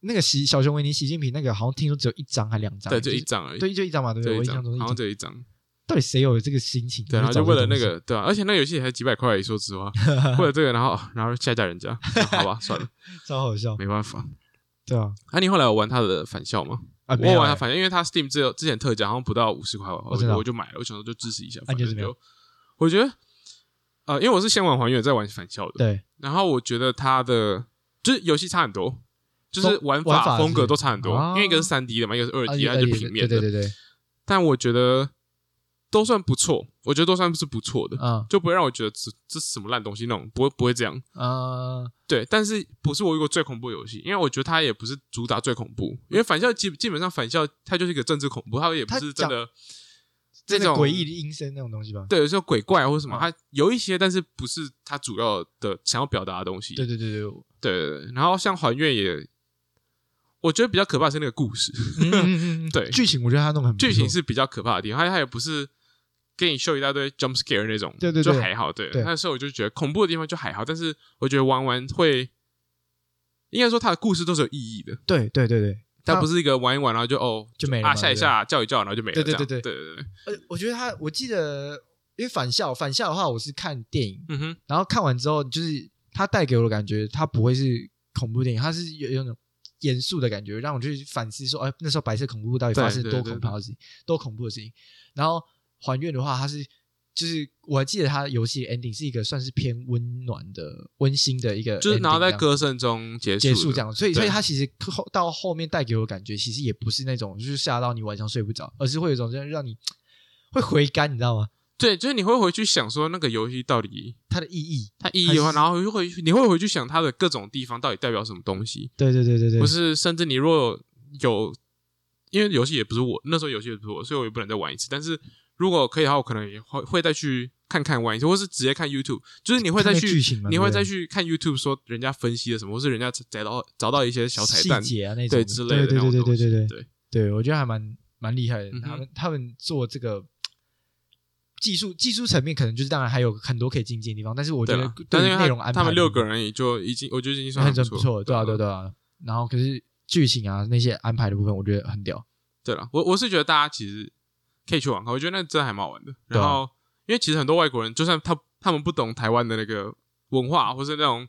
[0.00, 4.38] 那个习小熊维尼习近平那个好像听说只有一张还两张，对，就就一张而已，对就一张嘛，对不对？
[4.38, 5.30] 我印象中，好像只有一张。
[5.30, 5.44] 就一张。
[5.88, 7.02] 到底谁有这个心情？
[7.06, 9.90] 对，然后就为了那个，对啊，而且那个游戏才几百块说实话，
[10.38, 11.98] 为了这个，然后然后下架人家，
[12.30, 12.86] 好吧，算了，
[13.26, 14.22] 超好笑，没办法。
[14.84, 16.78] 对啊，啊，你后来有玩他的返校吗？
[17.06, 20.02] 啊，我玩他返校，因为他 Steam 只有之前特价，好像不到五十块吧，
[20.36, 21.58] 我就买了，我想说就支持一下。
[21.66, 22.18] 啊你觉得怎么样就
[22.78, 23.12] 我觉得，
[24.06, 27.66] 呃，因为我是先玩还原再玩返校的，对，然后我觉得它的
[28.02, 29.02] 就是游戏差很多，
[29.50, 31.34] 就是风玩玩法法风格是都差很多，啊。
[31.34, 33.70] 因为一个是三 D 的嘛，一个是二啊 D，它对对就平面的，对对对对，
[34.24, 35.10] 但我觉得
[35.90, 38.24] 都算不错，我觉得都算是不错的，嗯。
[38.28, 41.02] 就不会让我觉得这这是什么烂东西那种，不会不会这样。
[41.14, 49.48] 呃，对，但是不是我遇过最恐怖的游戏，因为我觉得它也不是主打最恐怖，因为反校基基本上反校它就是一个政治恐怖，它也不它是真的
[50.48, 52.06] 这这种种诡异的阴声那种东西吧？
[52.08, 56.74] 对，有时候鬼怪或者什么，嗯它有一些，但是不是它主要的想要表达的东西。
[56.74, 57.30] 对对对对，
[57.60, 59.28] 对然后像还愿也，
[60.40, 65.68] 我觉得比较可怕是那个故事，嗯嗯嗯嗯， 对剧情我觉得他弄得很剧情是比较可怕的地方，它它也不是。
[66.40, 68.72] 给你秀一大堆 jump scare 那种，对对对就还好。
[68.72, 72.30] 对，对那时候我就觉得恐怖的地方就还好，但是我觉得玩完会，
[73.50, 74.96] 应该说他的故事都是有意义的。
[75.04, 79.72] 对对对对，它它不是一个玩一玩然后就哦啊就没了啊，吓一下叫一叫然后就没了，对对这样对对。
[79.72, 80.04] 对对对，
[80.34, 81.74] 呃，我觉得他，我记得，
[82.16, 89.38] 因为返校，返校的话，我是看电影，嗯哼，然后看完之后，就是它带给我的感觉，它不会是恐怖电影，它是有有那种
[89.80, 94.72] 严肃的感觉，让我去反思说，哎，那时候白色恐怖到底发生多对对对恐怖的事情，多恐怖的事情。
[95.14, 95.42] 然后
[95.80, 96.64] 还愿的话，它是
[97.18, 109.76] 就是我还记得它游戏的 ending 是一个算是偏温暖的、温馨的一个就是然后在歌声中结束结束这样，所以所以对它其实后到后面带给我的感觉，其实也不是那种就是吓到你晚上睡不着，而是会有一种让让你
[110.52, 111.48] 会回甘，你知道吗？
[111.76, 120.80] 对，就是你会回去想说那个游戏到底它的意义，它意义的话，然后就会你会回去想它的各种地方到底代表什么东西，对对对对对，不是甚至你如果
[121.20, 121.52] 有，
[122.30, 124.86] 因为游戏也不是我那时候游戏也不是我，所以我也不能再玩一次。
[124.88, 125.20] 但是
[125.58, 130.06] 如果可以的话，我可能也会会再去看看玩一次，或是直接看 YouTube，就是你会再去
[130.48, 138.70] 你会再去看 YouTube 说人家分析了什么，或是人家找到找到一些小彩蛋细节啊那种对之类的对对对对对对对对，我觉得还蛮蛮厉害的。
[138.70, 140.24] 嗯他们他们做这个
[141.60, 148.92] 技术技术层面，可能就是当然还有很多可以精进的地方，但是我觉得对内容安排，他们六个人也就已经，我觉得已经算很很不错了，对啊对啊对啊。
[149.24, 152.24] 然后可是剧情啊那些安排的部分，我觉得很屌。
[152.62, 154.12] 对了，我我是觉得大家其实
[154.68, 156.14] 可以去玩看，我觉得那真的还蛮好玩的。
[156.26, 156.68] 然后，
[157.06, 159.94] 因为其实很多外国人，就算他他们不懂台湾的那个
[160.30, 161.26] 文化，或是那种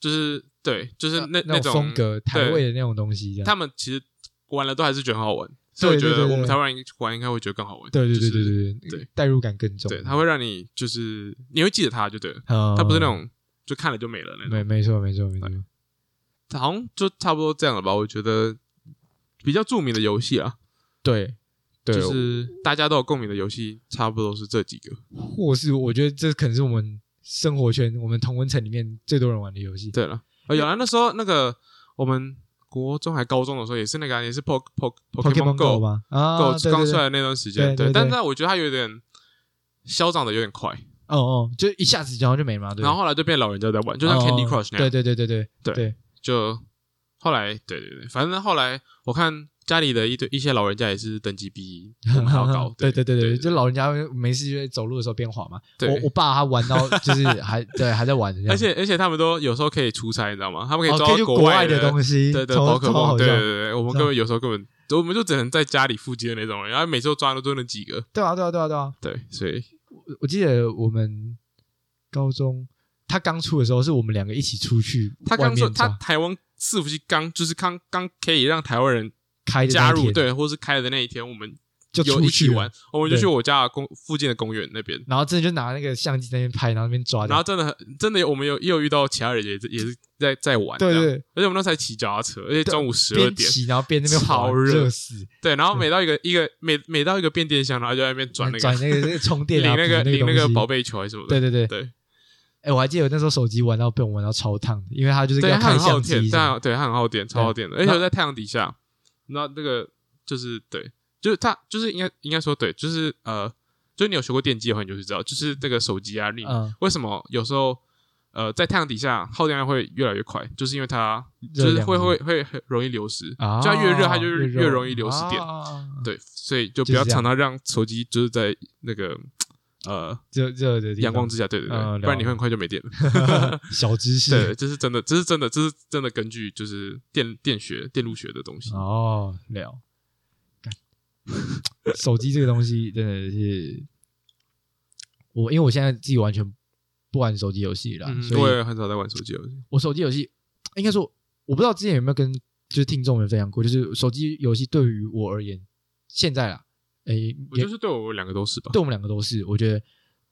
[0.00, 4.02] 就是对，就是那那种风格台对味的那种东西，他们其实
[4.48, 5.50] 玩了都还是觉得很好玩。
[5.74, 7.90] 所以我觉得我们台湾人玩应该会觉得更好玩。
[7.90, 9.88] 对对对对对对对代入感更重。
[9.88, 13.28] 对，它会让你就是你会记得它就对了，嗯，它不是那种
[13.64, 14.50] 就看了就没了那种。
[14.50, 15.48] 没没错没错没错。
[16.58, 17.94] 好像就差不多这样了吧？
[17.94, 18.54] 我觉得
[19.42, 20.56] 比较著名的游戏啊，
[21.02, 21.36] 对
[21.84, 24.96] 对，就是大家都有共鸣的游戏，差不多是这几个。
[25.36, 29.90] 或是我觉得这可能是我们生活圈、我们同温层里面最多人玩的游戏。
[29.90, 31.56] 对了，呃，有了那时候那个
[31.96, 32.36] 我们
[32.68, 36.02] 国中还高中的时候，也是那个啊、也是 Pok Pok Pokemon Go 吧？
[36.08, 39.02] 啊，Go 刚出来的那段时间，对但是我觉得它有点
[39.84, 40.70] 消长的有点快，
[41.08, 42.82] 哦哦，就一下子然后就没了嘛，对。
[42.82, 46.58] 然后后来就变老人家在玩，就像哦 Candy Crush 那样，对对对对对对对，就
[47.18, 55.60] 后来对对对，反正后来我看家里的一堆一些老人家也是等级比我们还要高， 对对对对对，就老人家没事就会走路的时候边滑嘛。
[55.78, 60.66] 对我我爸他玩到 就是还对还在玩，而且而且他们都有时候可以出差，你知道吗？
[60.68, 64.66] 他们可以哦抓国外的东西，对对，宝可梦，对对对，我们根本有时候根本，
[64.98, 68.92] 我们就只能在家里附近的那种，然后每次都抓的都那几个，对啊对啊对啊对啊！
[69.00, 71.38] 对，所以我我记得我们
[72.10, 72.66] 高中
[73.06, 79.12] 他刚出的时候，是我们两个一起出去他刚说他台湾伺服器刚就是刚刚可以让台湾人
[79.44, 81.52] 开的加入，对，或是开的那一天，我们
[81.92, 82.26] 就有出去了。
[82.26, 84.98] 一起玩，我们就去我家公附近的公园那边。
[85.06, 94.74] 然后真的就拿那个相机在那边拍，然后那边抓，然后真的很真的，我们有也有遇到其他人也是也是在在玩，对对，而且我们那时候才骑脚踏车，而且中午十二点，骑然后边那边滑超热。
[94.74, 101.90] 热死，对，然后每到一个一个每每到一个变电箱，然后就在那边转那个转那个那个充电领啊，补那个领那个宝贝球还是什么的，对对对，对。
[102.62, 106.22] 哎，我还记得我那时候手机玩到被我玩到超烫的，因为它就是很耗电，
[106.62, 108.72] 对它很耗电，超耗电的，而且我在太阳底下，
[109.26, 109.88] 你知道那个
[110.24, 113.48] 就是对，就是它就是应该应该说对，就是呃，
[113.96, 117.78] 就是你有学过电机的话，你就会知道，就是这个手机啊，你嗯，为什么有时候
[118.32, 125.86] 呃在太阳底下耗电量会越来越快，就是因为它就是会会会很容易流失，啊，就它越热它就越越容易流失电，啊。
[126.04, 129.16] 对，所以就不要常常让手机就是在那个
[129.86, 133.60] 呃热热的地方阳光之下，对对对，嗯不然你会很快就没电了。
[133.72, 138.72] 小知识，对，这是真的，这是真的，这是真的，根据就是电电学、电路学的东西。
[138.72, 139.78] 哦，了。
[141.96, 143.84] 手机这个东西真的是，
[145.32, 146.52] 我因为我现在自己完全
[147.12, 149.62] 不玩手机游戏了，嗯，所以我也很少在玩手机游戏。
[149.68, 150.30] 我手机游戏
[150.76, 151.02] 应该说，
[151.44, 155.64] 我不知道之前有没有跟就是听众们分享过，就是手机游戏对于我而言，
[156.08, 156.64] 现在啦，
[157.06, 158.70] 诶，也是对我两个都是吧。
[158.72, 159.82] 对我们两个都是，我觉得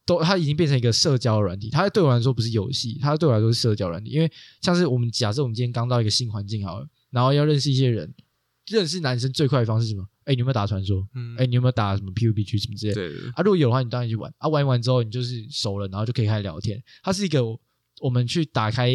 [0.07, 4.11] 都它已经变成一个社交软体，它对我来说不是游戏，它对我来说是社交软体。
[4.11, 4.31] 因为
[4.61, 8.15] 像是我们假设我们今天刚到一个新环境好了，然后要认识一些人，
[8.69, 10.07] 认识男生最快的方式是什么？
[10.25, 11.05] 哎，你有没有打传说？
[11.15, 13.31] 嗯，哎，你有没有打什么 PUBG 什么之类的？
[13.35, 14.49] 啊，如果有的话，你当然去玩啊。
[14.49, 16.81] 玩一玩之后，你就是熟了，然后就可以开始聊天。
[17.03, 17.43] 它是一个
[18.01, 18.93] 我们去打开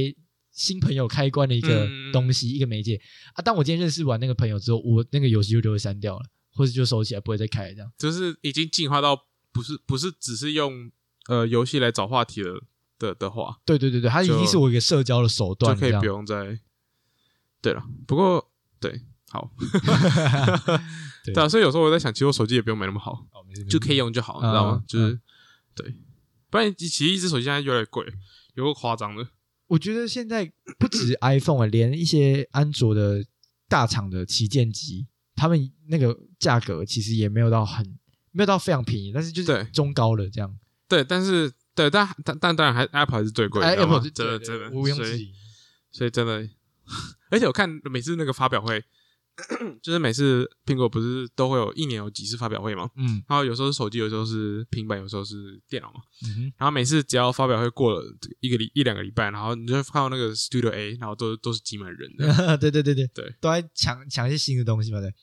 [0.54, 3.02] 新朋友开关的一个嗯东西，一个媒介
[3.34, 3.42] 啊。
[3.42, 6.26] 当我今天认识完那个朋友之后，我那个游戏就就会删掉了，
[6.56, 7.92] 或者就收起来，不会再开这样。
[7.98, 10.92] 就是已经进化到不是不是只是用
[11.28, 12.64] 呃游戏来找话题了
[12.98, 16.60] 的的话，对对对对，它已经是我一个社交的手段，就可以不用再。
[17.62, 19.52] 对了，不过对好，
[21.26, 24.84] 对 对啊，所以有时候我在想，其实我手机也不用买那么好，哦就可以用就好，你知道吗嗯？
[24.88, 25.20] 就是
[25.74, 25.96] 对，
[26.50, 28.06] 不然其实一只手机现在越来越贵，
[28.54, 29.28] 有个夸张的。
[29.68, 33.26] 我觉得现在不止 iPhone 啊，连一些安卓的
[33.68, 37.86] 大厂的旗舰机，他们那个价格其实也没有到很
[38.32, 40.58] 没有到非常便宜，但是就是对中高了这样。
[40.88, 45.34] 对，但是对，但但但当然还 Apple 还是最贵的，，Apple 真的真的，所以毋庸置疑。
[45.92, 46.48] 所以真的，
[47.32, 48.84] 而且我看每次那个发表会，
[49.84, 52.90] 就是每次苹果不是都会有一年有几次发表会吗？
[52.96, 56.00] 嗯然后有时候是手机，有时候是平板，有时候是电脑嘛。
[56.28, 58.04] 嗯然后每次只要发表会过了
[58.40, 65.14] 一个礼一两个礼拜，然后你就会看到那个 Studio A，然后都都是挤满人的， 哼，对对对对对，都在抢抢一些新的东西嘛，对，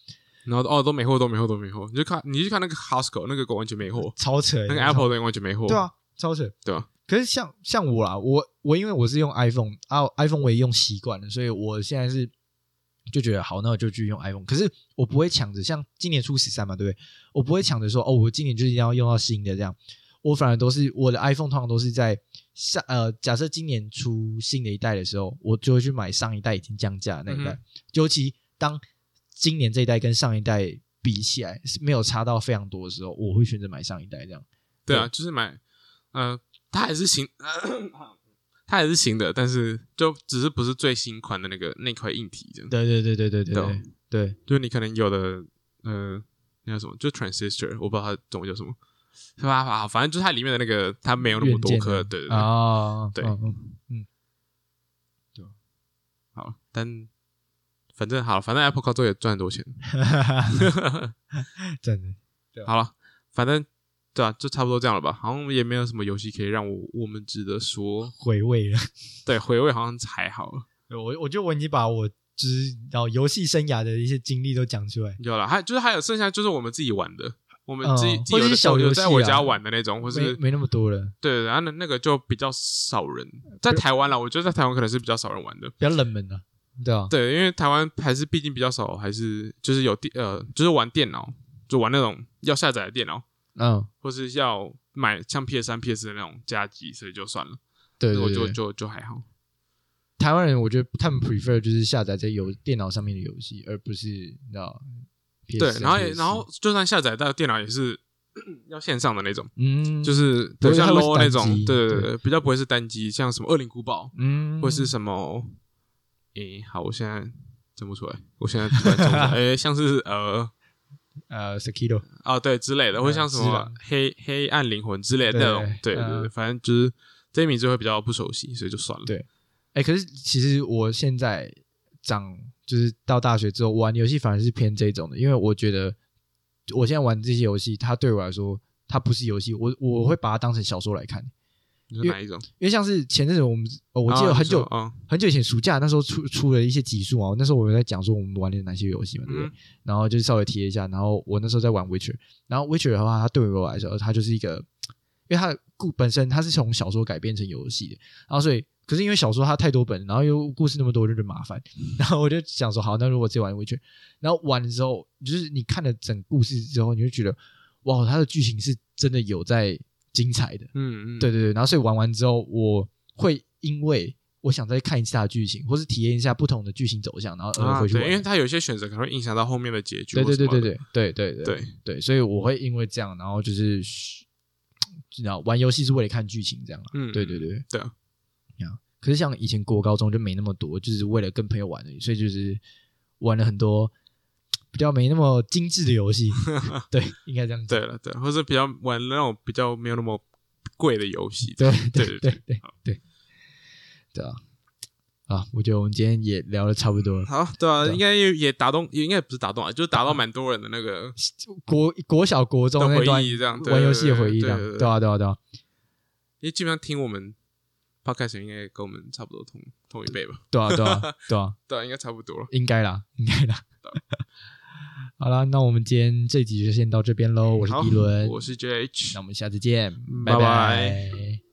[0.45, 1.89] 然后哦都没货，都没货，都没货。
[1.91, 4.67] 你就看你去看那个 Costco 那个狗完全没货，超扯欸。
[4.69, 6.49] 那个 Apple 的完全没货，对啊，超扯。
[6.65, 6.87] 对啊？
[7.07, 12.31] 可是像像我啦，我我因为我是用 iPhone 啊，iPhone 我也用习惯了，所以我现在是
[13.11, 14.45] 就觉得好，那我就去用 iPhone。
[14.45, 16.99] 可是我不会抢着像今年出十三嘛，对不对？
[17.33, 19.75] 我不会抢着说哦，我今年就是一定要用到新的这样。
[20.23, 22.17] 我反而都是我的 iPhone 通常都是在
[22.55, 27.51] 下呃，假设今年出新的一代的时候，我就会去买上一代已经降价的那一代。
[27.53, 27.59] 嗯
[27.95, 28.81] 尤其当
[29.31, 34.45] 今年这一代跟上一代比起来是没有差到非常多的时候，我会选择买上一代这样。
[34.87, 35.59] 对啊，就是买，
[36.13, 36.39] 呃，
[36.71, 37.27] 它还是新，
[38.73, 42.71] 它也是新的，但是就只是不是最新款的那个那块硬体这样。
[42.71, 45.45] 对对对对对对对对，就是你可能有的，
[45.83, 46.19] 呃，
[46.65, 46.97] 那叫什么？
[46.99, 48.75] 就 transistor，我不知道它中文叫什么，
[49.37, 49.63] 是吧？
[49.63, 52.35] 好，反正就是它里面的那个，它没有那么多颗，对对对。
[52.35, 53.55] 啊，对嗯
[53.91, 54.07] 嗯
[56.35, 57.07] 好，但
[57.95, 59.63] 反正好，反正 Apple 靠这也赚很多钱。
[59.93, 61.13] 嗯
[61.83, 62.17] 真
[62.55, 62.95] 的，好了，
[63.33, 63.67] 反正
[64.15, 65.13] 对啊，就差不多这样了吧。
[65.13, 68.11] 好像也没有什么游戏可以让我我们值得说。
[68.19, 68.79] 回味了。
[69.27, 70.51] 对，回味好像还好。
[70.91, 72.15] 我我觉得我已经把我就
[72.49, 77.35] 是然后游戏生涯的一些经历都讲出来，有了，还就是还有剩下就是我们自己玩的，
[77.65, 83.27] 我们嗯自己、自己有的或者是小游戏啊有在我家玩的那种，或是没那么多了，对，然后那那个就比较少人，
[83.63, 85.71] 在台湾了，我觉得在台湾可能是比较少人玩的。
[85.71, 86.41] 比较冷门的，
[86.85, 91.33] 对啊，对，因为台湾还是毕竟比较少，还是就是有电呃，就是玩电脑，
[91.69, 93.23] 就玩那种要下载的电脑，
[93.57, 97.57] 嗯，或是要买像 PS 三、PS 的那种加机，所以就算了，我
[97.99, 99.23] 就对对对，就就还好。
[100.19, 104.81] 台湾人我觉得他们 prefer 就是下载在游电脑上面的游戏，而不是你知道
[105.49, 107.99] PS3 对，然后也然后就算下载到电脑也是
[108.71, 115.45] 要线上的那种，嗯，就是对像 low 那单种，机对对对对，比较不会是单机，像什么恶灵古堡，嗯，或是什么，
[116.35, 117.31] 诶，好，我现在
[117.75, 118.69] 整不出来，我现在
[119.35, 120.51] 诶，像是呃。
[121.29, 126.93] 呃 Sekiro 啊，对之类的，或者像什么黑黑暗灵魂之类的那种，对对对反正就是
[127.33, 129.05] 这些名字会比较不熟悉，所以就算了。
[129.07, 129.25] 对
[129.75, 131.53] 哎，可是其实我现在
[132.03, 132.37] 长
[132.67, 135.95] 就是到大学之后玩游戏反而是偏这种的，因为我觉得
[136.75, 141.25] 我现在玩这些游戏，它对我来说它不是游戏，我我会把它当成小说来看，
[141.93, 142.41] 你说哪一种？
[142.59, 144.69] 因为像是前阵子我们呃我记得啊很久、
[145.07, 149.49] 很久以前暑假那时候出出了一些集数啊，那时候我们在讲说我们玩的哪些游戏嘛，对不对？
[149.49, 149.53] 嗯
[149.85, 152.15] 然后就稍微提了一下，然后我那时候在玩 Witcher，
[152.47, 154.57] 然后 Witcher 的话，它对我来说，它就是一个，
[155.29, 157.97] 因为它的故本身它是从小说改编成游戏的，
[158.29, 161.61] 然后所以可是因为小说它太多本，然后又故事那么多，就觉得麻烦，
[161.99, 163.79] 然后我就想说，好，那如果直接玩 Witcher，
[164.21, 167.37] 然后玩的时候，就是你看了整故事之后，你就觉得，
[167.83, 169.77] 哇，它的剧情是真的有在
[170.13, 178.05] 精彩的，嗯嗯，对对对，然后所以玩完之后，我会因为我想再看一次它的剧情，或是体验一下不同的剧情走向，然后而回去玩。
[178.05, 180.37] 因为它有些选择可能会影响到后面的结局对对。
[180.37, 180.61] 对对对
[180.93, 181.65] 对对对对。
[181.85, 183.81] 对，所以我会因为这样，然后就是
[185.11, 186.91] 知道玩游戏是为了看剧情这样啊。
[186.95, 187.63] 嗯对对对。
[187.71, 187.93] 对啊，
[189.01, 192.57] 可是像以前国高中就没那么多，就是为了跟朋友玩而已，所以就是
[193.19, 193.91] 玩了很多
[194.73, 196.31] 比较没那么精致的游戏。
[196.91, 197.79] 对，应该这样讲。
[197.79, 200.21] 对了对，或者比较玩那种比较没有那么
[200.77, 201.55] 贵的游戏。
[201.55, 203.01] 对对对对对对
[204.15, 204.33] 对啊！
[205.29, 207.27] 啊，我觉得我们今天也聊的差不多了。
[207.27, 211.13] 好，对啊，对啊应该也也打动，也应该不是打动啊，就是打到蛮多人的那个
[211.65, 215.37] 国国小国中的回忆，这样对玩游戏的回忆，这样对啊对啊对啊，
[216.41, 217.35] 因为基本上听我们
[218.05, 220.35] podcast 应该跟我们差不多同同一辈吧？
[220.51, 222.47] 对啊对啊对啊， 对啊，应该差不多了。
[222.51, 223.65] 应该啦，应该啦。
[225.19, 227.57] 好啦，那我们今天这集就先到这边喽。
[227.57, 229.93] 我是好迪伦，我是 JH，那我们下次见，
[230.27, 230.33] 拜。
[230.33, 231.52] 拜拜